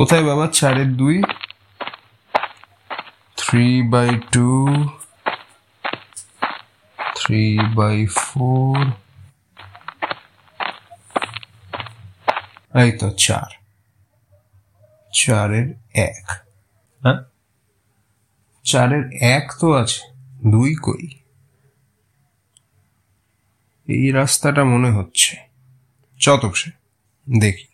[0.00, 0.46] কোথায় বাবা?
[0.46, 1.22] চারের দুই।
[3.36, 4.66] Three by two
[7.16, 8.86] three by four
[12.80, 13.50] এই তো চার।
[15.12, 16.30] চারের এক।
[17.02, 17.18] হ্যাঁ?
[18.64, 20.00] চারের এক তো আছে।
[20.50, 21.08] দুই কই?
[23.88, 25.36] এই রাস্তাটা মনে হচ্ছে।
[26.18, 26.70] চতক সে।
[27.38, 27.69] দেখি।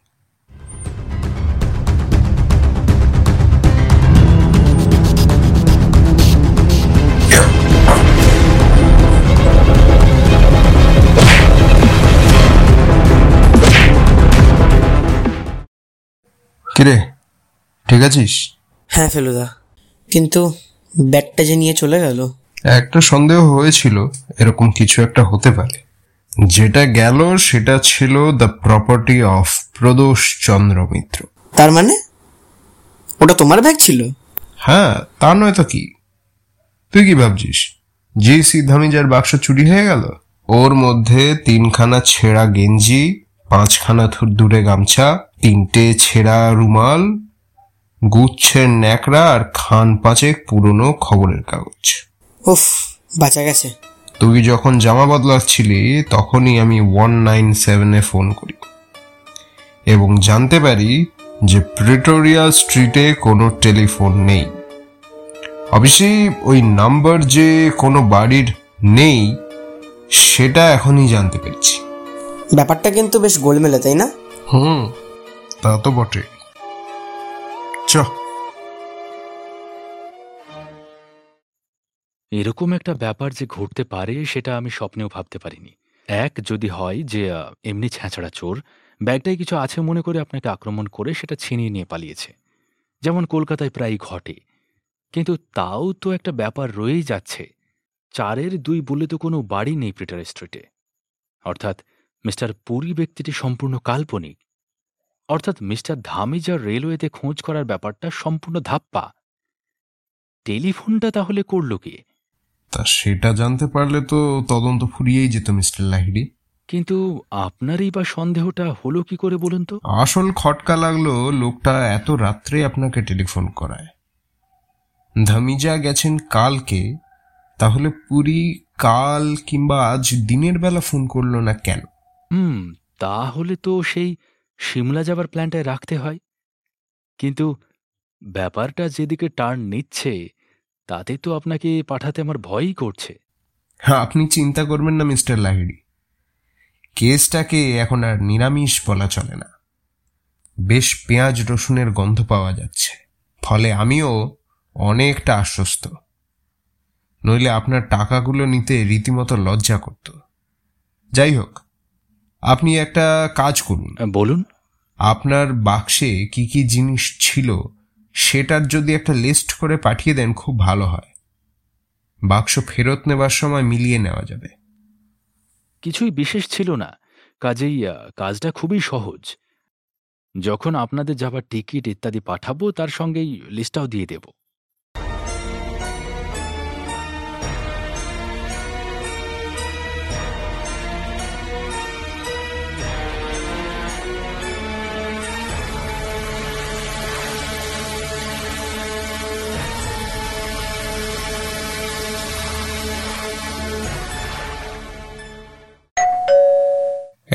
[16.77, 17.01] কিরে
[17.89, 18.55] ঠিক আছিস?
[18.89, 19.55] হ্যাঁ ফেলুদা।
[20.11, 20.55] কিন্তু
[21.01, 22.29] ব্যাগটা যে নিয়ে চলে গেল।
[22.65, 24.07] একটা সন্দেহ হয়েছিল
[24.39, 25.83] এরকম কিছু একটা হতে পারে।
[26.47, 31.25] যেটা গেল সেটা ছিল the property of Prodosh Chandra Mitra.
[31.57, 31.99] তার মানে?
[33.21, 34.09] ওটা তোমার ব্যাগ ছিল?
[34.57, 35.95] হ্যাঁ তা নয় তো কি?
[36.93, 37.77] তুই কি ভাবছিস?
[38.17, 40.03] যে সিদ্ধামিজার বাক্স চুরি হয়ে গেল
[40.49, 47.03] ওর মধ্যে তিনখানা ছেঁড়া গেঞ্জি পাঁচখানা থুর দূরে গামছা তিনটে ছেঁড়া রুমাল
[48.09, 52.09] গুচ্ছের ন্যাকড়া আর খান পাঁচেক পুরনো খবরের কাগজ।
[52.47, 52.61] উফ
[53.19, 53.71] বাঁচা গেছে।
[54.21, 58.53] তুই যখন জামা বদলাচ্ছিলি তখনই আমি ওয়ান নাইন সেভেনে ফোন করি।
[59.87, 61.07] এবং জানতে পারি
[61.45, 64.45] যে প্রিটোরিয়া স্ট্রিটে কোনো টেলিফোন নেই।
[65.71, 69.37] অবশ্যই ওই নাম্বার যে কোনো বাড়ির নেই
[70.11, 71.81] সেটা এখনই জানতে পেরেছি।
[72.55, 74.11] ব্যাপারটা কিন্তু বেশ গোলমেলে তাই না?
[74.53, 74.91] হুম।
[75.63, 76.23] তা তো বটে।
[77.89, 77.97] চ।
[82.31, 85.71] এরকম একটা ব্যাপার যে ঘটতে পারে, সেটা আমি স্বপ্নেও ভাবতে পারিনি।
[86.07, 87.31] এক, যদি হয় যে
[87.65, 88.63] এমনি ছ্যাঁচড়া চোর,
[89.03, 92.37] ব্যাগটায় কিছু আছে মনে করে আপনাকে আক্রমণ করে সেটা ছিনিয়ে নিয়ে পালিয়েছে।
[93.01, 94.35] যেমন কলকাতায় প্রায়ই ঘটে।
[95.13, 97.55] কিন্তু তাও তো একটা ব্যাপার রয়েই যাচ্ছে।
[98.13, 100.63] চারের দুই বলে তো কোনো বাড়ি নেই প্রিটার স্ট্রিটে।
[101.45, 101.83] অর্থাৎ
[102.25, 104.39] মিস্টার পুরী ব্যক্তিটি সম্পূর্ণ কাল্পনিক।
[105.29, 109.13] অর্থাৎ মিস্টার ধামিজার রেলওয়েতে খোঁজ করার ব্যাপারটা সম্পূর্ণ ধাপ্পা।
[110.45, 112.05] টেলিফোনটা তাহলে করল কে?
[112.73, 116.31] তা সেটা জানতে পারলে তো তদন্ত ফুরিয়েই যেত মিস্টার লাহিড়ি।
[116.69, 119.81] কিন্তু আপনারই বা সন্দেহটা হলো কি করে বলুন তো?
[119.85, 123.87] আসল খটকা লাগল লোকটা এত রাত্রে আপনাকে টেলিফোন করায়।
[125.27, 126.97] ধামিজা গেছেন কালকে
[127.59, 131.81] তাহলে পুরি কাল কিংবা আজ দিনের বেলা ফোন করল না কেন?
[132.33, 134.17] হুম তাহলে তো সেই
[134.59, 136.19] সিমলা যাবার প্ল্যানটায় রাখতে হয়।
[137.19, 137.57] কিন্তু
[138.23, 140.29] ব্যাপারটা যেদিকে টার্ন নিচ্ছে
[140.87, 143.19] তাতে তো আপনাকে পাঠাতে আমার ভয়ই করছে।
[143.79, 145.81] হ্যাঁ আপনি চিন্তা করবেন না, মিস্টার লাহিড়ি।
[146.95, 149.47] কেসটাকে এখন আর নিরামিষ বলা চলে না।
[150.61, 153.07] বেশ পেঁয়াজ রসুনের গন্ধ পাওয়া যাচ্ছে।
[153.43, 154.37] ফলে আমিও
[154.75, 155.89] অনেকটা আশ্বস্ত।
[157.25, 160.13] নইলে আপনার টাকাগুলো নিতে রীতিমতো লজ্জা করত।
[161.13, 161.59] যাই হোক
[162.41, 164.45] আপনি একটা কাজ করুন। বলুন।
[164.97, 167.57] আপনার বাক্সে কি কি জিনিস ছিল
[168.13, 171.15] সেটার যদি একটা লিস্ট করে পাঠিয়ে দেন খুব ভালো হয়।
[172.23, 174.49] বাক্স ফেরত নেবার সময় মিলিয়ে নেওয়া যাবে।
[175.83, 176.93] কিছুই বিশেষ ছিল না।
[177.41, 177.85] কাজেই
[178.17, 179.37] কাজটা খুবই সহজ।
[180.41, 184.23] যখন আপনাদের যাবার টিকিট ইত্যাদি পাঠাবো তার সঙ্গেই লিস্টটাও দিয়ে দেব।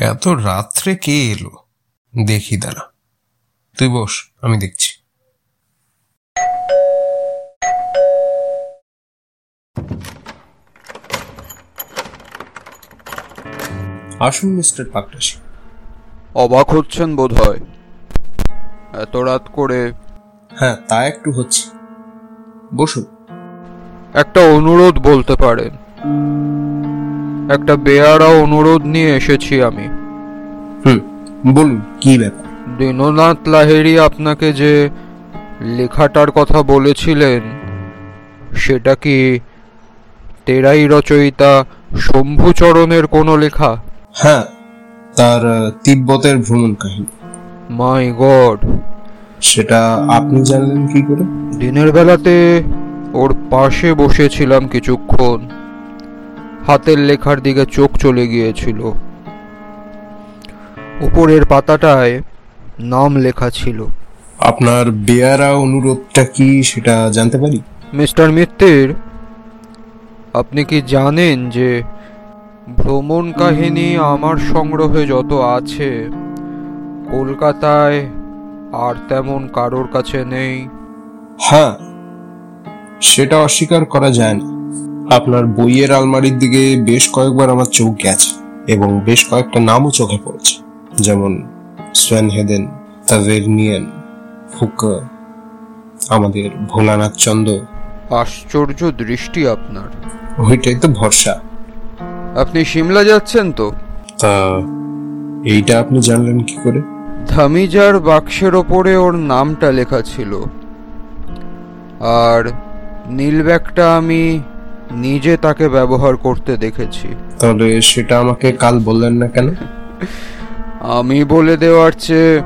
[0.02, 1.50] এত রাত্রে কে এলো?
[2.26, 2.92] দেখি দাঁড়া।
[3.78, 5.02] তুই বস আমি দেখছি।
[14.20, 15.38] আসুন মিস্টার পাকরাশি
[16.34, 17.60] অবাক হচ্ছেন বোধ হয়
[19.02, 19.92] এত রাত করে।
[20.58, 21.70] হ্যাঁ তা একটু হচ্ছে।
[22.76, 23.04] বসুন।
[24.14, 25.76] একটা অনুরোধ বলতে পারেন।
[27.50, 29.88] একটা বেয়ারা অনুরোধ নিয়ে এসেছি আমি।
[30.86, 31.00] হুম
[31.54, 32.76] বলুন কি ব্যাপার?
[32.78, 34.88] দীননাথ লাহেরি আপনাকে যে
[35.60, 37.42] লেখাটার কথা বলেছিলেন
[38.54, 39.40] সেটা কি
[40.46, 41.64] তেরাই রচয়িতা
[41.96, 43.76] শম্ভুচরণের কোনো লেখা?
[44.14, 44.44] হ্যাঁ
[45.16, 47.06] তার তিব্বতের ভ্রমণ কাহিনী।
[47.70, 48.66] My God!
[49.40, 51.56] সেটা আপনি জানলেন কি করে?
[51.58, 52.62] দিনের বেলাতে
[53.12, 55.48] ওর পাশে বসেছিলাম কিছুক্ষণ।
[56.66, 58.80] হাতের লেখার দিকে চোখ চলে গিয়েছিল।
[61.00, 62.22] উপরের পাতাটায়
[62.78, 63.86] নাম লেখা ছিল।
[64.38, 67.62] আপনার বেয়ারা অনুরোধটা কি সেটা জানতে পারি?
[67.94, 68.94] মিস্টার মিত্তির
[70.34, 71.82] আপনি কি জানেন যে
[72.76, 76.08] ভ্রমণ কাহিনী আমার সংগ্রহে যত আছে
[77.10, 78.00] কলকাতায়
[78.72, 80.68] আর তেমন কারোর কাছে নেই?
[81.40, 81.72] হ্যাঁ
[83.00, 84.51] সেটা অস্বীকার করা যায় না।
[85.12, 88.30] আপনার বইয়ের আলমারির দিকে বেশ কয়েকবার আমার চোখ গেছে
[88.72, 90.54] এবং বেশ কয়েকটা নামও চোখে পড়েছে।
[90.98, 91.42] যেমন
[91.94, 92.68] সোয়েন হেদেন
[93.08, 93.90] তাভেরনিয়ান
[94.54, 94.94] ফুকা
[96.08, 97.58] আমাদের ভোলানাথ চন্দ।
[98.10, 99.88] আশ্চর্য দৃষ্টি আপনার।
[100.42, 101.40] ওইটাই তো ভরসা।
[102.36, 103.72] আপনি সিমলা যাচ্ছেন তো?
[104.20, 104.34] তা
[105.44, 106.82] এইটা আপনি জানলেন কি করে?
[107.28, 110.32] ধামিজার বাক্সের ওপরে ওর নামটা লেখা ছিল।
[112.00, 112.50] আর
[113.06, 114.40] নীল ব্যাগটা আমি
[114.94, 119.54] নিজে তাকে ব্যবহার করতে দেখেছি। তাহলে সেটা আমাকে কাল বললেন না কেন?
[120.80, 122.40] আমি বলে দেওয়ার চেয়ে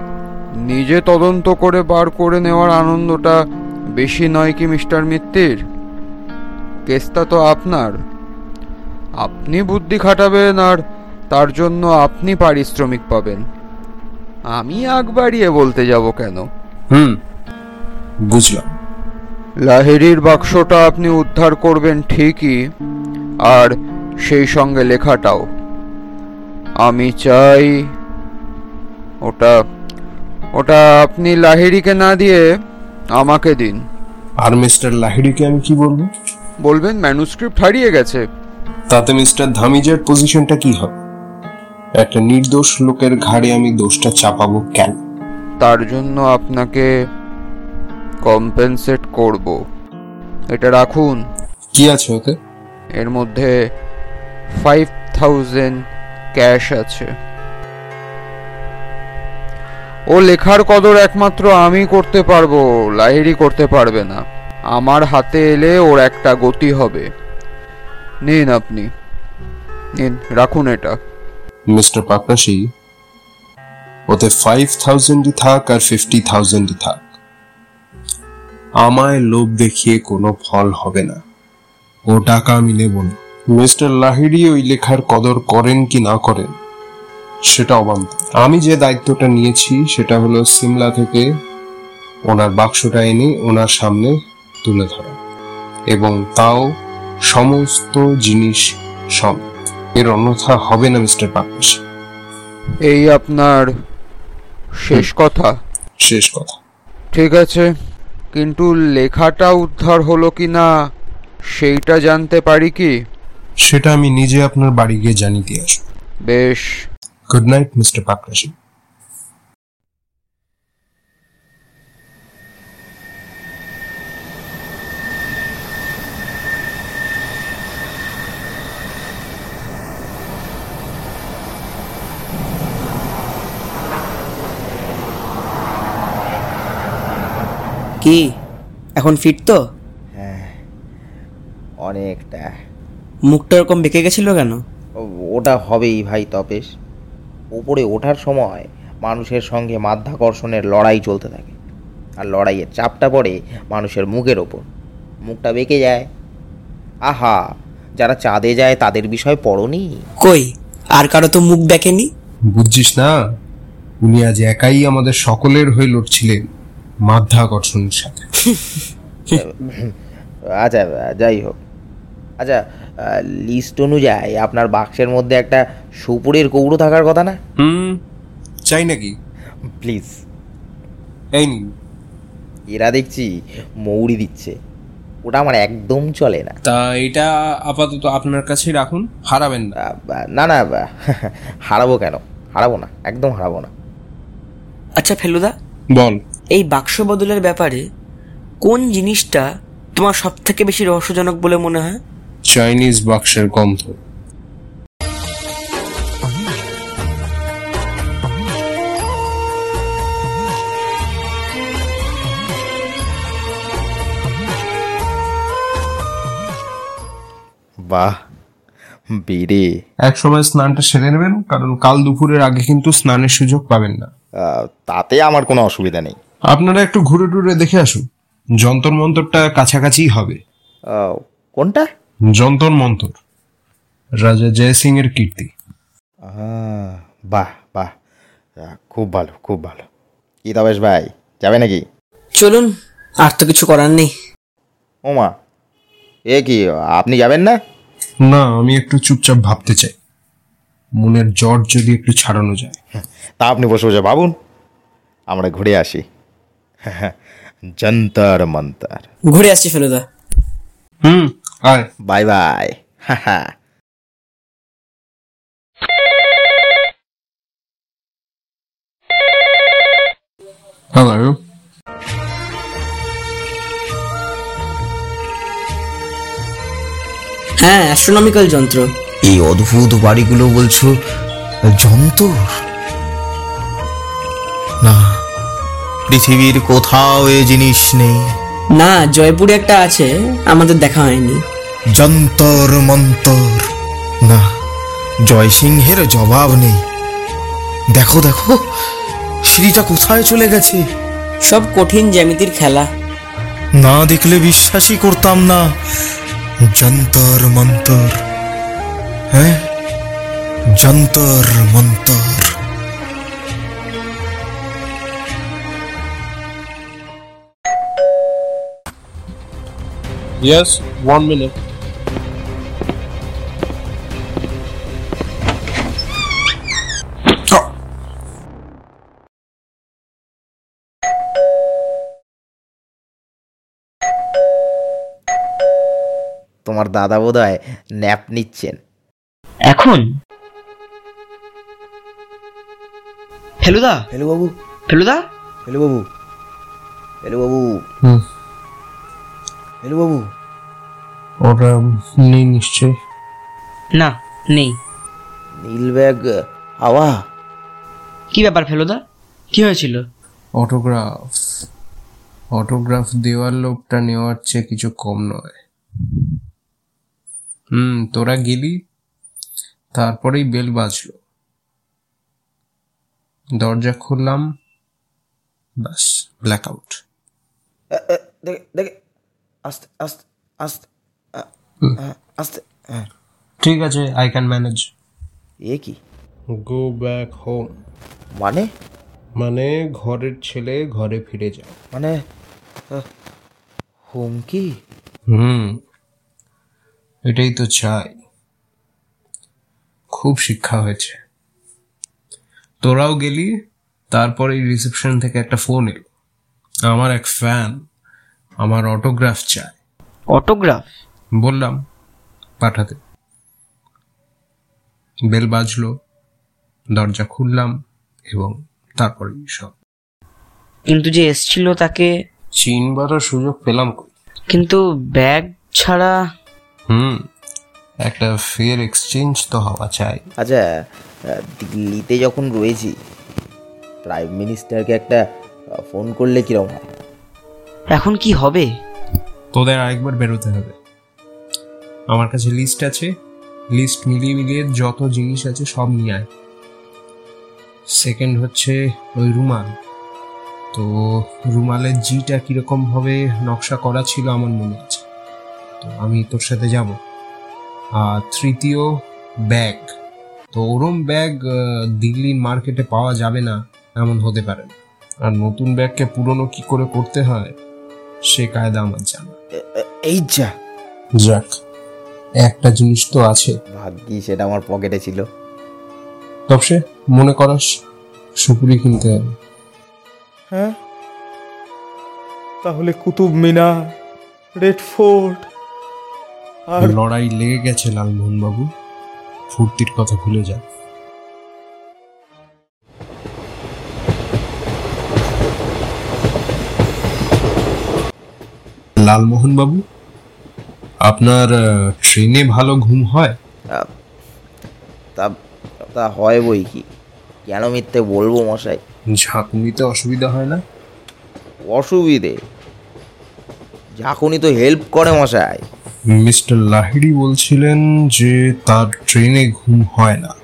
[0.56, 3.46] নিজে তদন্ত করে বার করে নেওয়ার আনন্দটা
[3.86, 5.64] বেশি নয় কি মিস্টার মিত্তির?
[6.86, 7.92] কেসটা তো আপনার।
[9.16, 10.78] আপনি বুদ্ধি খাটাবেন আর
[11.30, 13.44] তার জন্য আপনি পারিশ্রমিক পাবেন।
[14.44, 16.42] আমি আগ বাড়িয়ে বলতে যাব কেন?
[16.90, 17.16] হুম
[18.22, 18.75] বুঝলাম।
[19.56, 22.68] লাহিড়ির বাক্সটা আপনি উদ্ধার করবেন ঠিকই
[23.38, 23.76] আর
[24.18, 25.46] সেই সঙ্গে লেখাটাও।
[26.74, 27.84] আমি চাই
[29.20, 29.64] ওটা
[30.52, 32.56] ওটা আপনি লাহিড়িকে না দিয়ে
[33.08, 33.80] আমাকে দিন।
[34.36, 36.06] আর মিস্টার লাহিড়িকে আমি কি বলব?
[36.62, 38.26] বলবেন ম্যানুস্ক্রিপ্ট হারিয়ে গেছে।
[38.88, 40.94] তাতে মিস্টার ধামিজার পজিশনটা কি হবে
[42.00, 45.18] একটা নির্দোষ লোকের ঘাড়ে আমি দোষটা চাপাবো কেন?
[45.60, 47.06] তার জন্য আপনাকে
[48.26, 49.64] কম্পেনসেট করব।
[50.48, 51.24] এটা রাখুন।
[51.72, 52.34] কি আছে ওতে?
[52.90, 53.70] এর মধ্যে
[54.62, 55.84] ফাইভ থাউজেন্ড
[56.34, 57.06] ক্যাশ আছে।
[60.06, 62.52] ও লেখার কদর একমাত্র আমি করতে পারব
[62.96, 64.24] লাহিড়ি করতে পারবে না।
[64.62, 67.10] আমার হাতে এলে ওর একটা গতি হবে।
[68.22, 68.82] নিন আপনি।
[69.98, 70.96] নিন রাখুন এটা।
[71.68, 72.68] মিস্টার পাকরাশি
[74.08, 77.05] ওতে ফাইভ থাউজেন্ডই থাক আর ফিফটি থাউজেন্ডই থাক।
[78.76, 81.22] আমায় লোভ দেখিয়ে কোনো ফল হবে না।
[82.04, 83.14] ও টাকা আমি নেব না।
[83.48, 86.50] মিস্টার লাহিড়ি ওই লেখার কদর করেন কি না করেন
[87.42, 91.32] সেটা অবান্ত। আমি যে দায়িত্বটা নিয়েছি সেটা হলো সিমলা থেকে
[92.24, 94.20] ওনার বাক্সটা এনে ওনার সামনে
[94.64, 95.14] তুলে ধরা
[95.86, 96.72] এবং তাও
[97.22, 98.74] সমস্ত জিনিস
[99.10, 99.36] সব
[99.94, 101.78] এর অন্যথা হবে না মিস্টার পাকরাশি
[102.80, 103.66] এই আপনার
[104.78, 105.56] শেষ কথা?
[105.98, 106.56] শেষ কথা।
[107.12, 107.74] ঠিক আছে।
[108.36, 110.66] কিন্তু লেখাটা উদ্ধার হলো কি না
[111.48, 112.92] সেইটা জানতে পারি কি?
[113.56, 115.82] সেটা আমি নিজে আপনার বাড়ি গিয়ে জানিয়ে দিয়ে আসব।
[116.22, 116.60] বেশ।
[117.32, 118.48] গুড নাইট মিস্টার পাকরাশি
[138.06, 138.30] কি?
[138.94, 139.68] এখন ফিট তো?
[140.14, 140.48] হ্যাঁ।
[141.76, 142.50] অনেকটা।
[143.24, 144.52] মুখটা এরকম বেঁকে গেছিল কেন?
[144.52, 146.64] ও- ওটা হবেই ভাই তপেশ।
[147.50, 148.68] ওপরে ওঠার সময়
[149.02, 151.52] মানুষের সঙ্গে মাধ্যাকর্ষণের লড়াই চলতে থাকে।
[152.16, 153.40] আর লড়াইয়ের চাপটা পড়ে
[153.70, 154.60] মানুষের মুখের ওপর।
[155.20, 156.06] মুখটা বেঁকে যায়।
[157.00, 157.54] আহা
[157.96, 159.96] যারা চাঁদে যায় তাদের বিষয় পড়নি?
[160.16, 160.52] কই?
[160.88, 162.10] আর কারও তো মুখ দেখেনি?
[162.44, 163.36] বুঝছিস না
[164.02, 166.55] উনি আজ একাই আমাদের সকলের হয়ে লড়ছিলেন।
[167.00, 168.22] মাধ্যাকর্ষণের সাথে।
[170.64, 171.54] আচ্ছা যাই হোক।
[172.38, 172.64] আচ্ছা
[173.22, 177.36] লিস্ট অনুযায়ী আপনার বাক্সের মধ্যে একটা সুপুরের কৌড়ো থাকার কথা না?
[177.58, 177.98] হুম
[178.64, 179.16] চাই নাকি?
[179.80, 180.02] প্লিজ
[181.32, 181.72] এই নিন।
[182.68, 183.40] এরা দেখছি
[183.76, 184.56] মৌরি দিচ্ছে।
[185.24, 189.94] ওটা আমার একদম চলে না। তা এটা আপাতত আপনার কাছেই রাখুন হারাবেন না।
[190.28, 190.86] না না
[191.60, 192.14] হারাবো কেন?
[192.54, 193.68] হারাবো না একদম হারাবো না।
[194.96, 195.52] আচ্ছা ফেলুদা।
[195.92, 196.18] বল।
[196.54, 197.88] এই বাক্স বদলের ব্যাপারে
[198.60, 199.58] কোন জিনিসটা
[199.96, 201.98] তোমার সব থেকে বেশি রহস্যজনক বলে মনে হয়?
[202.42, 203.80] চাইনিজ বাক্সের গন্ধ।
[217.78, 218.14] বাহ
[219.26, 219.64] বেড়ে।
[219.98, 224.08] এক সময় স্নানটা সেরে নেবেন কারণ কাল দুপুরের আগে কিন্তু স্নানের সুযোগ পাবেন না।
[224.86, 228.04] তাতে আমার কোনো অসুবিধা নেই। আপনারা একটু ঘুরে টুরে দেখে আসুন।
[228.48, 230.36] যন্তর মন্তরটা কাছাকাছি হবে।
[231.52, 231.86] কোনটা?
[232.32, 233.12] যন্তর মন্তর।
[234.10, 235.46] রাজা জয় সিং এর কীর্তি
[237.24, 237.90] বাহ বাহ।
[238.90, 239.84] খুব ভালো খুব ভালো।
[240.44, 241.02] কি তবেশ ভাই
[241.42, 241.80] যাবে নাকি?
[242.32, 242.72] চলুন
[243.16, 244.10] আর তো কিছু করার নেই।
[245.04, 245.28] ওমা
[246.24, 246.56] এ কি
[246.98, 247.54] আপনি যাবেন না?
[248.20, 249.94] না আমি একটু চুপচাপ ভাবতে চাই।
[250.92, 253.00] মনের জ্বর যদি একটু ছাড়ানো যায়।
[253.38, 254.30] তা আপনি বসে বসে ভাবুন।
[255.26, 256.02] আমরা ঘুরে আসি।
[257.76, 260.00] যন্তর মন্তর। ঘুরে আসছি ফেলুদা।
[261.04, 261.30] হুম
[261.62, 262.68] আয়। Bye bye.
[262.98, 263.56] হ্যাঁ
[270.90, 271.36] Hello.
[277.58, 278.86] হ্যাঁ অ্যাস্ট্রোনমিক্যাল যন্ত্র।
[279.22, 280.94] এই অদ্ভুত বাড়িগুলো বলছো
[281.78, 282.24] যন্ত্র?
[284.82, 285.15] না।
[286.08, 288.20] পৃথিবীর কোথাও এ জিনিস নেই।
[288.76, 291.40] না জয়পুরে একটা আছে আমাদের দেখা হয়নি।
[291.92, 293.60] যন্তর মন্তর।
[294.26, 294.48] না
[295.24, 296.72] জয়সিংহের জবাব নেই।
[297.92, 298.58] দেখো দেখো
[299.44, 300.82] সিঁড়িটা কোথায় চলে গেছে?
[301.42, 302.86] সব কঠিন জ্যামিতির খেলা।
[303.74, 305.70] না দেখলে বিশ্বাসই করতাম না।
[306.74, 308.08] যন্তর মন্তর।
[309.32, 309.60] হ্যাঁ?
[310.76, 312.55] Jantar Mantar.
[320.46, 320.70] Yes,
[321.14, 321.54] one minute.
[336.64, 337.58] তোমার দাদা বোধ হয়
[337.92, 338.74] ন্যাপ নিচ্ছেন।
[339.72, 340.00] এখন?
[343.62, 344.46] ফেলুদা ফেলু বাবু।
[344.88, 345.16] ফেলুদা
[345.64, 345.98] ফেলু বাবু।
[347.20, 347.60] ফেলু বাবু।
[349.82, 350.35] ফেলু বাবু।
[351.40, 351.70] ওরা
[352.18, 352.94] নেই নিশ্চয়
[353.94, 354.20] না
[354.50, 354.72] নেই।
[355.62, 356.26] নীল ব্যাগ
[356.78, 357.22] হাওয়া।
[358.30, 359.06] কি ব্যাপার ফেলুদা?
[359.52, 360.04] কি হয়েছিল?
[360.54, 361.32] অটোগ্রাফ।
[362.50, 365.56] অটোগ্রাফ দেওয়ার লোকটা নেওয়ার চেয়ে কিছু কম নয়।
[367.72, 368.80] হুম তোরা গেলি
[369.94, 371.12] তারপরেই বেল বাজলো।
[373.60, 374.58] দরজা খুললাম
[375.78, 377.04] ব্যাস ব্ল্যাক আউট
[378.44, 379.00] দেখে দেখে
[379.62, 380.24] আস্তে আস্তে
[380.58, 380.95] আস্তে।
[382.36, 383.06] আস্তে হ্যাঁ।
[383.60, 384.78] ঠিক আছে আই ক্যান ম্যানেজ
[385.60, 385.94] এ কি?
[386.64, 387.66] গো ব্যাক হোম
[388.38, 388.62] মানে?
[389.36, 392.10] মানে ঘরের ছেলে ঘরে ফিরে যাও। মানে
[394.06, 394.64] হোম কি?
[395.28, 395.78] হুম
[397.24, 398.08] এটাই তো চাই।
[400.12, 401.14] খুব শিক্ষা হয়েছে।
[402.82, 403.60] তোরাও গেলি
[404.10, 406.04] তারপরে রিসেপশন থেকে একটা ফোন এলো।
[406.74, 407.70] আমার এক ফ্যান
[408.56, 409.74] আমার অটোগ্রাফ চায়।
[410.26, 410.84] অটোগ্রাফ
[411.32, 411.84] বললাম
[412.60, 412.94] পাঠাতে।
[415.30, 415.98] বেল বাজলো
[416.92, 417.82] দরজা খুললাম
[418.24, 418.62] এবং
[418.96, 419.72] তারপরে সব।
[420.84, 424.10] কিন্তু যে এসছিল তাকে চিনবার সুযোগ পেলাম কই?
[424.48, 426.30] কিন্তু ব্যাগ ছাড়া
[426.90, 427.16] হুম
[427.98, 430.84] একটা ফেয়ার এক্সচেঞ্জ তো হওয়া চাই। আচ্ছা
[431.60, 432.90] দিল্লিতে যখন রয়েছি
[434.02, 435.26] প্রাইম মিনিস্টারকে একটা
[435.92, 436.86] ফোন করলে কিরম হয়?
[437.86, 438.64] এখন কি হবে?
[439.52, 440.72] তোদের আরেকবার বেরোতে হবে।
[442.08, 443.14] আমার কাছে লিস্ট আছে।
[443.70, 446.24] লিস্ট মিলিয়ে মিলিয়ে যত জিনিস আছে সব নিয়ে আয়।
[447.86, 449.64] সেকেন্ড হচ্ছে ওই রুমাল।
[450.74, 450.84] তো
[451.46, 455.00] রুমালের জিটা কীরকম ভাবে নকশা করা ছিল আমার মনে আছে।
[455.82, 456.86] তো আমি তোর সাথে যাব।
[457.90, 458.78] আর তৃতীয়
[459.38, 459.76] ব্যাগ
[460.52, 461.40] তো ওরম ব্যাগ
[462.00, 464.74] দিল্লির মার্কেটে পাওয়া যাবে না এমন হতে পারে না।
[465.26, 467.52] আর নতুন ব্যাগকে পুরনো কি করে করতে হয়
[468.22, 469.58] সে কায়দা আমার জানা।
[470.02, 470.50] এই যা।
[471.16, 471.44] যাক।
[472.36, 475.24] একটা জিনিস তো আছে। ভাগ্যি সেটা আমার পকেটে ছিল।
[476.48, 477.80] তবে মনে করাস
[478.36, 479.32] সুপুরি কিনতে হবে।
[480.50, 480.72] হ্যাঁ?
[482.62, 483.76] তাহলে কুতুব মিনার
[484.60, 485.38] রেড ফোর্ট
[486.66, 488.68] আর লড়াই লেগে গেছে লালমোহন বাবু
[489.50, 490.58] ফুর্তির কথা ভুলে যা।
[498.98, 499.80] লালমোহন বাবু
[501.00, 501.48] আপনার
[502.02, 503.36] ট্রেনে ভালো ঘুম হয়?
[505.16, 505.30] তা
[505.94, 506.82] তা হয় বই কি?
[507.46, 508.78] কেন মিথ্যে বলব মশাই?
[509.14, 510.60] ঝাঁকুনিতে অসুবিধা হয় না?
[511.68, 512.36] অসুবিধে?
[513.98, 515.58] ঝাঁকুনি তো হেল্প করে মশাই।
[516.06, 520.34] মিস্টার লাহিড়ি বলছিলেন যে তার ট্রেনে ঘুম হয় না।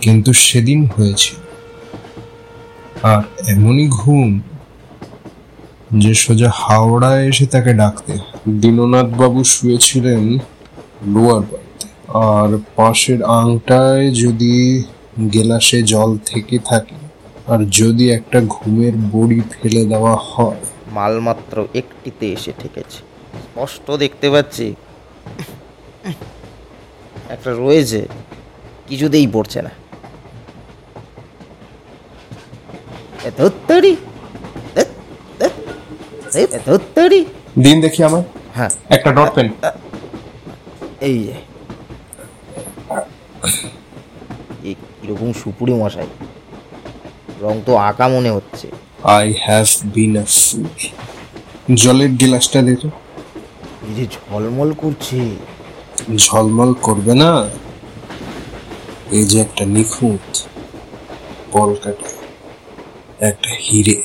[0.00, 1.38] কিন্তু সেদিন হয়েছিল।
[3.02, 4.40] আর এমনই ঘুম
[5.94, 8.18] যে সোজা হাওড়ায় এসে তাকে ডাকতে।
[8.48, 10.38] দীননাথ বাবু শুয়েছিলেন
[11.06, 14.82] লোয়ার বাড়িতে। আর পাশের আংটায় যদি
[15.32, 16.94] গেলাসে জল থেকে থাকে,
[17.46, 20.60] আর যদি একটা ঘুমের বড়ি ফেলে দেওয়া হয়।
[20.92, 22.98] মালমাত্র একটিতে এসে ঠেকেছে।
[23.42, 24.74] স্পষ্ট দেখতে পাচ্ছি।
[27.28, 28.08] একটা রয়েছে,
[28.88, 29.70] কিছুতেই পড়ছে না।
[33.24, 33.30] এ
[36.44, 37.24] ধুত্তরি।
[37.62, 38.22] দিন দেখি আমার
[38.54, 39.48] হ্যাঁ। একটা ডট পেন
[41.00, 41.34] এই যে।
[45.00, 46.06] কীরকম সুপুরি মশাই।
[47.40, 48.66] রং তো আঁকা মনে হচ্ছে।
[49.04, 50.24] আই হ্যাভ বিন আ
[51.74, 52.88] জলের গিলাসটা দে তো
[53.88, 55.18] এই যে ঝলমল করছে।
[56.16, 57.48] ঝলমল করবে না।
[59.10, 60.38] এই যে একটা নিখুঁত
[61.52, 62.08] কলকাতা
[63.20, 64.02] একটা হিরে।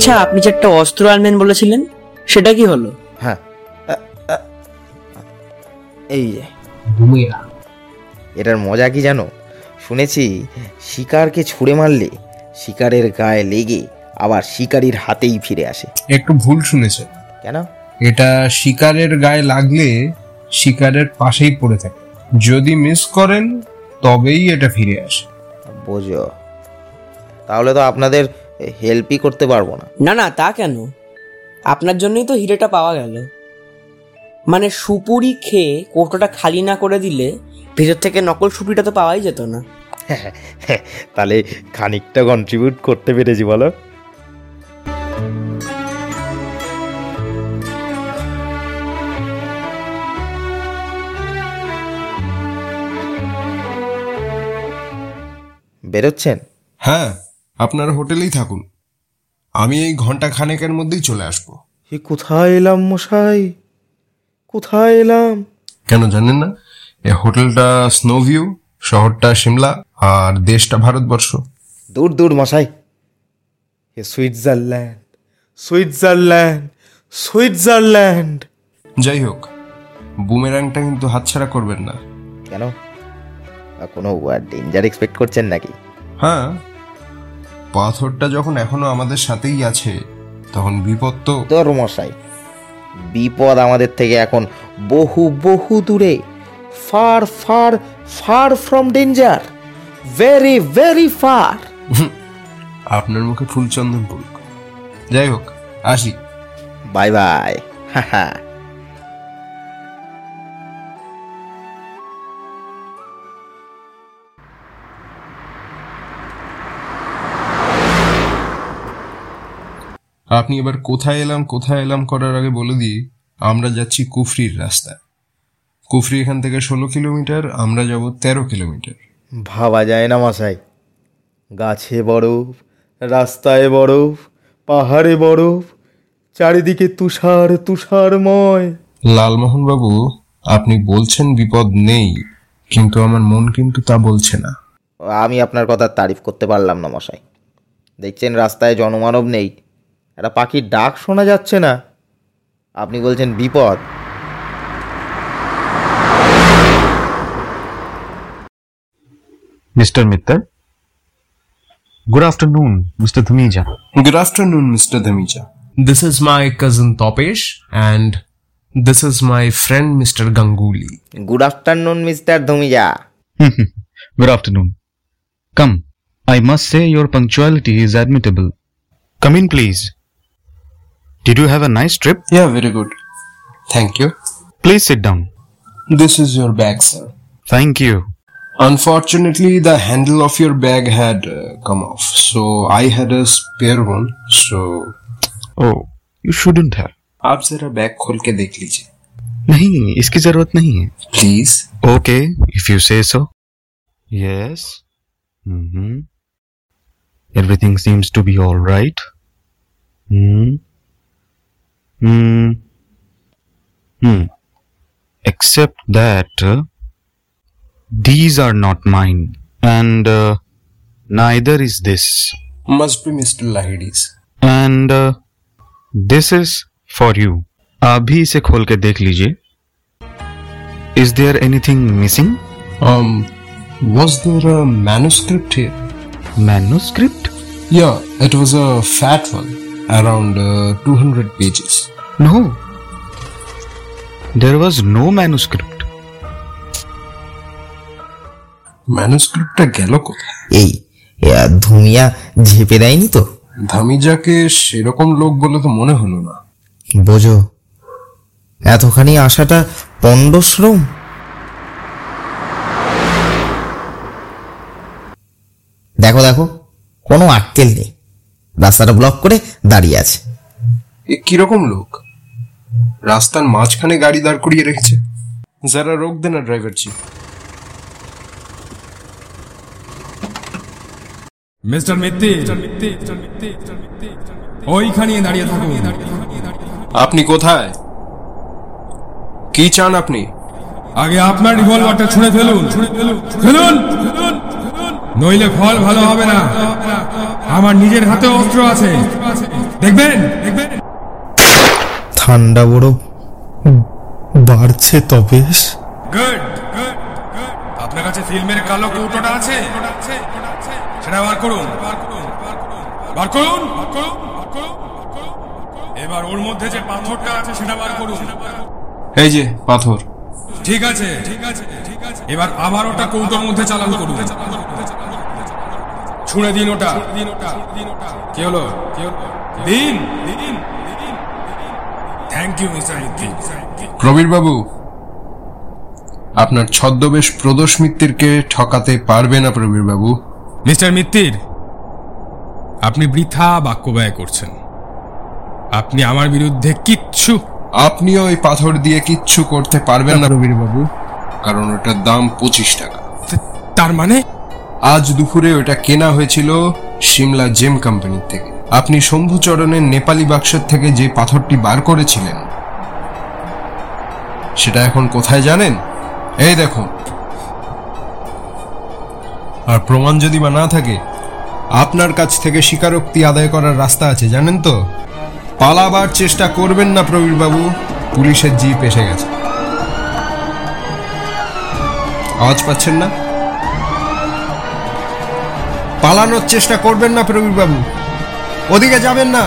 [0.00, 1.84] আচ্ছা আপনি যে একটা অস্ত্র আনবেন বলেছিলেন
[2.26, 2.92] সেটা কি হলো?
[3.20, 3.36] হ্যাঁ।
[6.08, 6.42] এই যে।
[8.36, 9.28] এটার মজা কি জানো?
[9.88, 10.46] শুনেছি
[10.80, 12.08] শিকারকে ছুঁড়ে মারলে
[12.54, 13.86] শিকারের গায়ে লেগে
[14.16, 17.04] আবার শিকারীর হাতেই ফিরে আসে। একটু ভুল শুনেছে।
[17.42, 17.62] কেন?
[18.00, 20.12] এটা শিকারের গায়ে লাগলে
[20.50, 22.00] শিকারের পাশেই পড়ে থাকে।
[22.38, 23.60] যদি মিস করেন
[24.02, 25.24] তবেই এটা ফিরে আসে।
[25.86, 26.30] বোঝো।
[27.46, 28.28] তাহলে তো আপনাদের
[28.82, 30.86] হেল্পই করতে পারব না। না না তা কেন?
[31.64, 33.26] আপনার জন্যই তো হিরেটা পাওয়া গেল।
[34.48, 37.38] মানে সুপুরি খেয়ে কৌটোটা খালি না করে দিলে
[37.76, 39.64] ভেতর থেকে নকল সুপুরিটা তো পাওয়াই যেত না।
[41.14, 41.42] তাহলে
[41.72, 43.70] খানিকটা কন্ট্রিবিউট করতে পেরেছি বলো।
[55.84, 56.38] বেরোচ্ছেন?
[56.76, 57.29] হ্যাঁ।
[57.64, 58.60] আপনার হোটেলেই থাকুন।
[59.54, 61.46] আমি এই ঘণ্টা খানেকের মধ্যেই চলে আসব।
[61.92, 63.52] এ কোথায় এলাম মশাই?
[64.48, 65.44] কোথায় এলাম?
[65.88, 66.48] কেন জানেন না?
[67.04, 71.36] এই হোটেলটা স্নোভিউ শহরটা সিমলা আর দেশটা ভারতবর্ষ।
[71.90, 72.66] দূর দূর মশাই।
[73.96, 75.16] এ সুইজারল্যান্ড
[75.56, 76.62] সুইজারল্যান্ড
[77.10, 78.44] সুইজারল্যান্ড
[79.00, 79.40] যাই হোক
[80.20, 81.94] বুমেরাংটা কিন্তু হাতছাড়া করবেন না।
[82.50, 82.62] কেন?
[82.62, 84.10] আর কোনো
[84.50, 85.72] ডেঞ্জার এক্সপেক্ট করছেন নাকি?
[86.20, 86.69] হ্যাঁ
[87.72, 89.92] পাথরটা যখন এখনও আমাদের সাথেই আছে
[90.52, 92.10] তখন বিপদ তো তোর মশাই
[93.12, 94.42] বিপদ আমাদের থেকে এখন
[94.88, 96.14] বহু বহু দূরে।
[96.88, 97.72] Far far
[98.18, 99.40] far from danger
[100.18, 101.56] very very far
[102.96, 104.34] আপনার মুখে ফুলচন্দন পড়ুক
[105.12, 105.44] যাই হোক
[105.84, 106.12] আসি।
[106.92, 107.54] বাই বাই
[107.94, 108.24] হা
[120.30, 122.98] আপনি এবার কোথায় এলাম কোথায় এলাম করার আগে বলে দিই
[123.40, 125.00] আমরা যাচ্ছি কুফরির রাস্তায়।
[125.90, 128.96] কুফরি এখান থেকে ষোলো কিলোমিটার আমরা যাব তেরো কিলোমিটার।
[129.32, 130.56] ভাবা যায় না মশাই।
[131.50, 132.48] গাছে বরফ
[133.00, 134.14] রাস্তায় বরফ
[134.68, 135.62] পাহাড়ে বরফ
[136.34, 138.66] চারিদিকে তুষার তুষারময়।
[139.16, 139.90] লালমোহন বাবু
[140.44, 142.08] আপনি বলছেন বিপদ নেই
[142.70, 144.52] কিন্তু আমার মন কিন্তু তা বলছে না।
[145.24, 147.20] আমি আপনার কথা তারিফ করতে পারলাম না মশাই।
[147.98, 149.48] দেখছেন রাস্তায় জনমানব নেই
[150.18, 151.72] একটা পাখির ডাক শোনা যাচ্ছে না
[152.74, 153.78] আপনি বলছেন বিপদ
[159.76, 160.02] Mr.
[160.12, 160.40] Mittal.
[162.06, 163.22] Good afternoon, Mr.
[163.22, 163.62] Dhameja.
[163.96, 164.96] Good afternoon, Mr.
[165.00, 165.42] Dhamija.
[165.78, 167.42] This is my cousin Topesh
[167.72, 168.10] and
[168.74, 170.24] this is my friend Mr.
[170.38, 170.90] Ganguly.
[171.30, 172.86] Good afternoon Mr Dhumija
[174.20, 174.68] Good afternoon.
[175.56, 175.74] Come,
[176.28, 178.48] I must say your punctuality is admittable.
[179.22, 179.80] Come in, please.
[181.25, 182.23] Did you have a nice trip?
[182.31, 182.91] Yeah, very good.
[183.69, 184.11] Thank you.
[184.61, 185.29] Please sit down.
[185.89, 187.11] This is your bag, sir.
[187.47, 188.03] Thank you.
[188.59, 193.83] Unfortunately, the handle of your bag had uh, come off, so I had a spare
[193.83, 194.07] one.
[194.29, 194.93] So,
[195.57, 195.89] Oh,
[196.23, 196.93] you shouldn't have.
[197.25, 198.87] आप जरा bag खोल के देख लीजिए
[199.49, 200.87] नहीं इसकी जरूरत नहीं है
[201.19, 201.53] please
[201.87, 202.17] okay
[202.57, 203.27] if you say so
[204.13, 204.65] yes
[205.47, 205.95] mm-hmm.
[207.41, 209.03] everything seems to be all right
[212.02, 212.52] hmm hmm
[214.02, 214.24] hmm
[215.24, 216.62] except that uh,
[218.08, 220.36] these are not mine and uh,
[221.08, 222.32] neither is this
[222.68, 223.42] must be Mr.
[223.56, 224.16] Lahidi's.
[224.42, 225.12] and uh,
[226.08, 226.64] this is
[226.98, 227.44] for you
[227.82, 229.34] अभी इसे खोल के देख लीजिए
[231.02, 232.36] is there anything missing
[232.88, 233.26] Um,
[233.96, 235.72] was there a manuscript here?
[236.38, 237.28] Manuscript?
[237.70, 239.50] Yeah, it was a fat one,
[239.90, 241.90] around uh, 200 pages.
[242.18, 242.56] No.
[244.34, 245.76] There was no manuscript.
[248.88, 250.68] ম্যানুস্ক্রিপ্টটা গেল কোথায় এই
[251.64, 252.04] ধুমিয়া
[252.48, 253.22] ঝেপে দেয়নি তো
[253.72, 256.34] ধামিজাকে সেরকম লোক বলে তো মনে হলো না
[257.02, 257.36] বোঝো
[258.60, 259.58] এতখানি আসাটা
[260.02, 260.78] পণ্ডশ্রম
[265.96, 266.44] দেখো দেখো
[267.06, 267.90] কোনো আটকেল নেই
[268.60, 270.18] রাস্তাটা ব্লক করে দাঁড়িয়ে আছে।
[271.08, 271.96] এ কীরকম লোক?
[273.02, 274.96] রাস্তার মাঝখানে গাড়ি দাঁড় করিয়ে রেখেছে?
[275.72, 276.90] যারা রোক দে না ড্রাইভার জি।
[281.64, 282.44] মিস্টার মিত্তি
[284.66, 285.92] ওইখানে দাঁড়িয়ে থাকুন।
[286.94, 287.72] আপনি কোথায়?
[289.52, 290.26] কি চান আপনি?
[290.94, 293.74] আগে আপনার রিভলভারটা ছুঁড়ে ফেলুন। ফেলুন। ফেলুন।
[295.20, 296.38] নইলে ফল ভালো হবে না।
[297.56, 298.90] আমার নিজের হাতে অস্ত্র আছে।
[299.82, 300.18] দেখবেন?
[300.44, 300.68] দেখবেন
[302.20, 302.86] ঠান্ডা বড়।
[304.48, 305.58] বাড়ছে তবেশ
[306.14, 306.40] গুড
[307.84, 309.56] আপনার কাছে ফিল্মের কালো কৌটোটা আছে?
[311.04, 311.66] সেটা বার করুন।
[313.16, 313.60] বার করুন
[316.04, 318.18] এবার ওর মধ্যে যে পাথরটা আছে সেটা বার করুন।
[319.22, 319.98] এই যে পাথর।
[320.66, 321.64] ঠিক আছে ঠিক আছে।
[322.34, 324.16] এবার আবার ওটা কৌটোর মধ্যে চালান করুন।
[326.30, 326.90] ছুঁড়ে দিন ওটা।
[328.34, 328.62] কি হলো?
[329.64, 330.54] দিন। দিন
[332.30, 332.68] থ্যাংক ইউ
[334.00, 334.54] প্রবীর বাবু
[336.36, 340.10] আপনার ছদ্মবেশ প্রদোষ মিত্তিরকে ঠকাতে পারবে না প্রবীর বাবু
[340.66, 341.34] মিস্টার মিত্তির
[342.82, 344.50] আপনি বৃথা বাক্য ব্যয় করছেন।
[345.72, 347.32] আপনি আমার বিরুদ্ধে কিচ্ছু
[347.86, 350.80] আপনিও ওই পাথর দিয়ে কিচ্ছু করতে পারবেন না প্রবীর বাবু
[351.44, 352.98] কারণ ওটার দাম পঁচিশ টাকা।
[353.76, 354.16] তার মানে?
[354.82, 356.50] আজ দুপুরে ওটা কেনা হয়েছিল
[357.02, 362.38] সিমলা জেম কোম্পানির থেকে। আপনি শম্ভুচরণের নেপালি বাক্সের থেকে যে পাথরটি বার করেছিলেন,
[364.56, 365.74] সেটা এখন কোথায় জানেন?
[366.38, 366.88] এই দেখুন।
[369.66, 370.96] আর প্রমাণ যদি বা না থাকে,
[371.70, 374.74] আপনার কাছ থেকে স্বীকারোক্তি আদায় করার রাস্তা আছে, জানেন তো?
[375.58, 377.70] পালাবার চেষ্টা করবেন না প্রবীর বাবু
[378.14, 379.26] পুলিশের জিপ এসে গেছে।
[382.40, 383.08] আওয়াজ পাচ্ছেন না?
[386.02, 387.78] পালানোর চেষ্টা করবেন না প্রবীর বাবু
[388.74, 389.44] ওদিকে যাবেন না।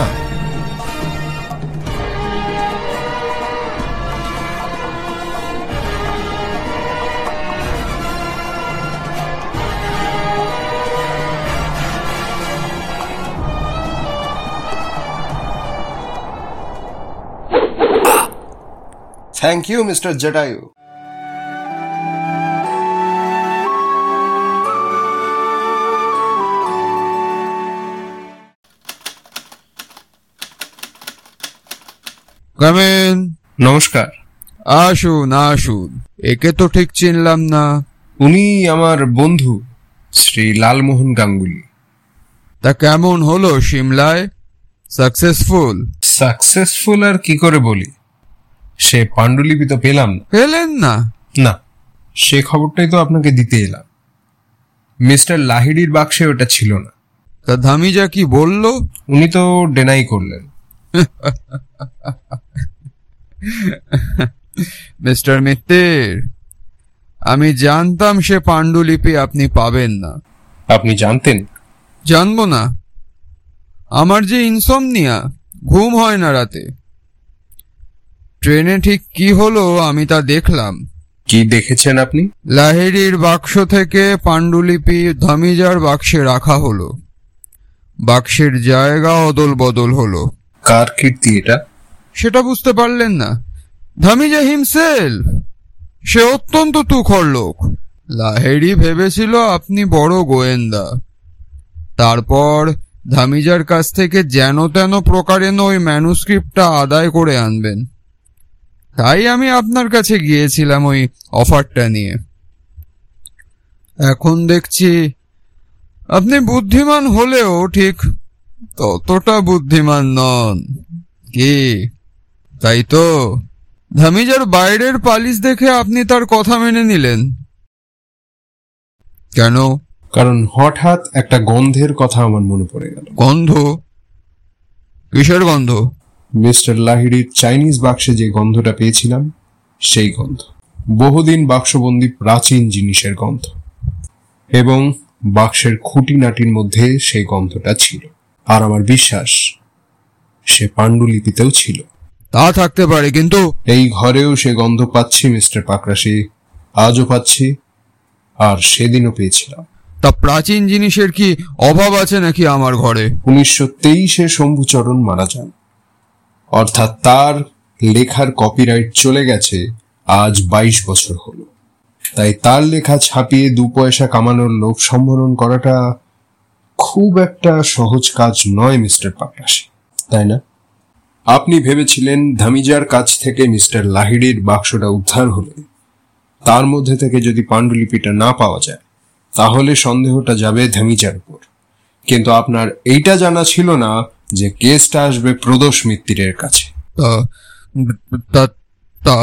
[19.40, 20.73] Thank you Mr Jatayu
[32.64, 34.08] come in নমস্কার।
[34.66, 37.84] আসুন আসুন। একে তো ঠিক চিনলাম না।
[38.20, 39.62] উনি আমার বন্ধু
[40.14, 41.62] শ্রী লালমোহন গাঙ্গুলি।
[42.62, 44.28] তা কেমন হলো সিমলায়?
[44.90, 47.86] সাকসেসফুল সাকসেসফুল আর কি করে বলি?
[48.78, 51.12] সে পাণ্ডুলিপি তো পেলাম না। পেলেন না?
[51.38, 51.60] না
[52.16, 53.84] সে খবরটাই তো আপনাকে দিতে এলাম।
[55.06, 56.90] মিস্টার লাহিড়ির বাক্সে ওটা ছিল না।
[57.46, 58.66] তা ধামিজা কি বলল?
[59.08, 60.53] উনি তো ডেনাই করলেন।
[65.02, 66.30] মিস্টার মিত্তির
[67.20, 70.20] আমি জানতাম সে পাণ্ডুলিপি আপনি পাবেন না।
[70.68, 71.46] আপনি জানতেন?
[72.06, 72.78] জানব না।
[73.90, 75.24] আমার যে ইনসমনিয়া
[75.66, 76.68] ঘুম হয় না রাতে।
[78.42, 80.88] ট্রেনে ঠিক কি হলো আমি তা দেখলাম।
[81.26, 82.30] কি দেখেছেন আপনি?
[82.46, 86.94] লাহিড়ির বাক্স থেকে পাণ্ডুলিপি ধামিজার বাক্সে রাখা হলো।
[88.00, 90.32] বাক্সের জায়গা অদল বদল হলো।
[90.66, 91.60] কার কীর্তি এটা?
[92.14, 93.44] সেটা বুঝতে পারলেন না।
[94.00, 95.44] ধামিজা হিমসেলফ
[96.04, 97.76] সে অত্যন্ত তুখর লোক।
[98.10, 100.92] লাহেরি ভেবেছিল আপনি বড় গোয়েন্দা।
[101.98, 102.72] তারপর
[103.10, 107.86] ধামিজার কাছ থেকে যেন তেন প্রকারেন ওই ম্যানুস্ক্রিপ্টটা আদায় করে আনবেন।
[108.98, 112.16] তাই আমি আপনার কাছে গিয়েছিলাম ওই অফারটা নিয়ে।
[114.00, 115.12] এখন দেখছি
[116.08, 117.96] আপনি বুদ্ধিমান হলেও ঠিক
[118.78, 120.66] ততটা বুদ্ধিমান নন।
[121.34, 121.90] কি?
[122.62, 123.36] তাই তো?
[123.98, 127.34] ধামিজার বাইরের পালিশ দেখে আপনি তার কথা মেনে নিলেন।
[129.36, 129.76] কেন?
[130.14, 133.80] কারণ হঠাৎ একটা গন্ধের কথা আমার মনে পড়ে গেল। গন্ধ?
[135.12, 135.92] কিসের গন্ধ?
[136.36, 139.32] মিস্টার লাহিড়ির চাইনিজ বাক্সে যে গন্ধটা পেয়েছিলাম
[139.80, 140.38] সেই গন্ধ।
[140.92, 143.46] বহুদিন বাক্সবন্দি প্রাচীন জিনিসের গন্ধ।
[144.50, 144.94] এবং
[145.26, 148.00] বাক্সের খুঁটিনাটির মধ্যে সেই গন্ধটা ছিল।
[148.48, 149.30] আর আমার বিশ্বাস
[150.46, 151.82] সে পাণ্ডুলিপিতেও ছিল।
[152.32, 156.28] তা থাকতে পারে কিন্তু এই ঘরেও সে গন্ধ পাচ্ছি মিস্টার পাকরাশি।
[156.74, 157.56] আজও পাচ্ছি
[158.38, 159.66] আর সেদিনও পেয়েছিলাম।
[160.02, 163.06] তা প্রাচীন জিনিসের কি অভাব আছে নাকি আমার ঘরে?
[163.26, 165.52] উনিশশো তেইশে শম্ভুচরণ মারা যান।
[166.52, 167.36] অর্থাৎ তার
[167.82, 169.68] লেখার কপিরাইট চলে গেছে
[170.06, 171.46] আজ বাইশ বছর হলো।
[172.16, 175.94] তাই তার লেখা ছাপিয়ে দু পয়সা কামানোর লোভ সম্বরণ করাটা
[176.80, 179.64] খুব একটা সহজ কাজ নয়, মিস্টার পাকরাশি
[180.12, 180.38] তাই না?
[181.28, 185.56] আপনি ভেবেছিলেন ধামিজার কাছ থেকে মিস্টার লাহিড়ির বাক্সটা উদ্ধার হলে।
[186.44, 188.82] তার মধ্যে থেকে যদি পাণ্ডুলিপিটা না পাওয়া যায়,
[189.34, 191.40] তাহলে সন্দেহটা যাবে ধামিজার উপর।
[192.08, 193.92] কিন্তু আপনার এইটা জানা ছিল না
[194.40, 196.66] যে কেসটা আসবে প্রদোষ মিত্তিরের কাছে।
[198.34, 199.16] তা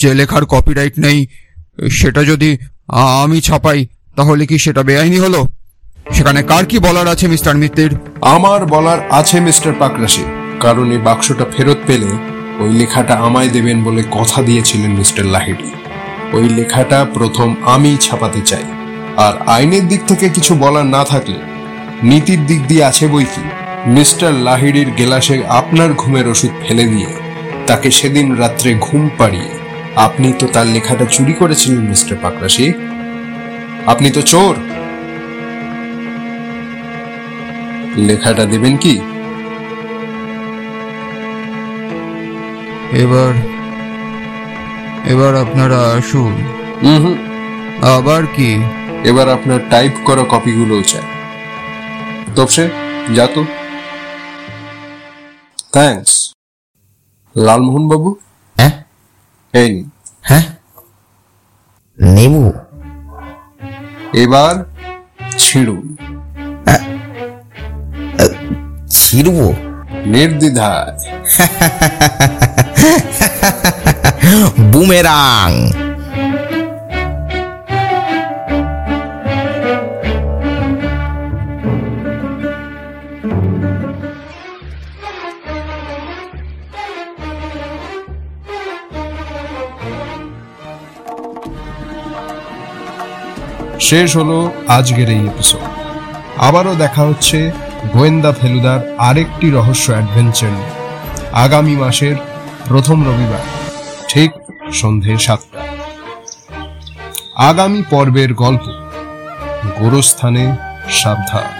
[0.00, 1.18] যে লেখার কপিরাইট নেই,
[2.00, 2.50] সেটা যদি
[3.22, 3.80] আমি ছাপাই,
[4.16, 5.40] তাহলে কি সেটা বেআইনি হলো?
[6.12, 7.94] সেখানে কার কি বলার আছে, মিস্টার মিত্তির?
[8.20, 10.24] আমার বলার আছে, মিস্টার পাকরাশি।
[10.60, 12.10] কারণ এই বাক্সটা ফেরত পেলে
[12.58, 15.70] ওই লেখাটা আমায় দেবেন বলে কথা দিয়েছিলেন মিস্টার লাহিড়ি।
[16.32, 18.64] ওই লেখাটা প্রথম আমি ছাপাতে চাই।
[19.16, 21.38] আর আইনের দিক থেকে কিছু বলার না থাকলে
[22.02, 23.42] নীতির দিক দিয়ে আছে বই কি?
[23.86, 27.06] মিস্টার লাহিড়ির গেলাসে আপনার ঘুমের ওষুধ ফেলে দিয়ে
[27.66, 29.48] তাকে সেদিন রাত্রে ঘুম পাড়িয়ে
[29.96, 32.72] আপনি তো তার লেখাটা চুরি করেছিলেন, মিস্টার পাকরাশি।
[33.86, 34.56] আপনি তো চোর!
[37.96, 39.00] লেখাটা দেবেন কি?
[42.92, 43.32] এবার
[45.04, 46.32] এবার আপনারা আসুন।
[46.82, 47.14] হুম
[47.82, 48.62] আবার কি?
[49.04, 51.02] এবার আপনার টাইপ করা কপিগুলো চাই।
[52.36, 52.68] তপসে
[53.14, 53.44] যা তো।
[55.72, 56.34] থ্যাঙ্কস
[57.36, 58.16] লালমোহন বাবু
[58.56, 58.84] হ্যাঁ।
[59.54, 59.90] এই নিন।
[60.22, 60.42] হ্যাঁ।
[61.98, 62.52] নেবু।
[64.12, 64.64] এবার
[65.38, 65.96] ছিঁড়ুন।
[69.18, 69.40] ছিড়ব
[70.14, 70.92] নির্দ্বিধায়।
[74.72, 75.50] বুমেরাং।
[93.88, 94.38] শেষ হলো
[94.68, 95.64] আজকের এই এপিসোড
[96.38, 97.38] আবারও দেখা হচ্ছে
[97.86, 100.72] গোয়েন্দা ফেলুদার আরেকটি রহস্য অ্যাডভেঞ্চার নিয়ে।
[101.32, 102.16] আগামী মাসের
[102.68, 103.44] প্রথম রবিবার,
[104.08, 104.30] ঠিক
[104.72, 105.60] সন্ধে সাতটা।
[107.36, 108.64] আগামী পর্বের গল্প,
[109.78, 110.56] গোরস্থানে
[110.90, 111.57] সাবধান।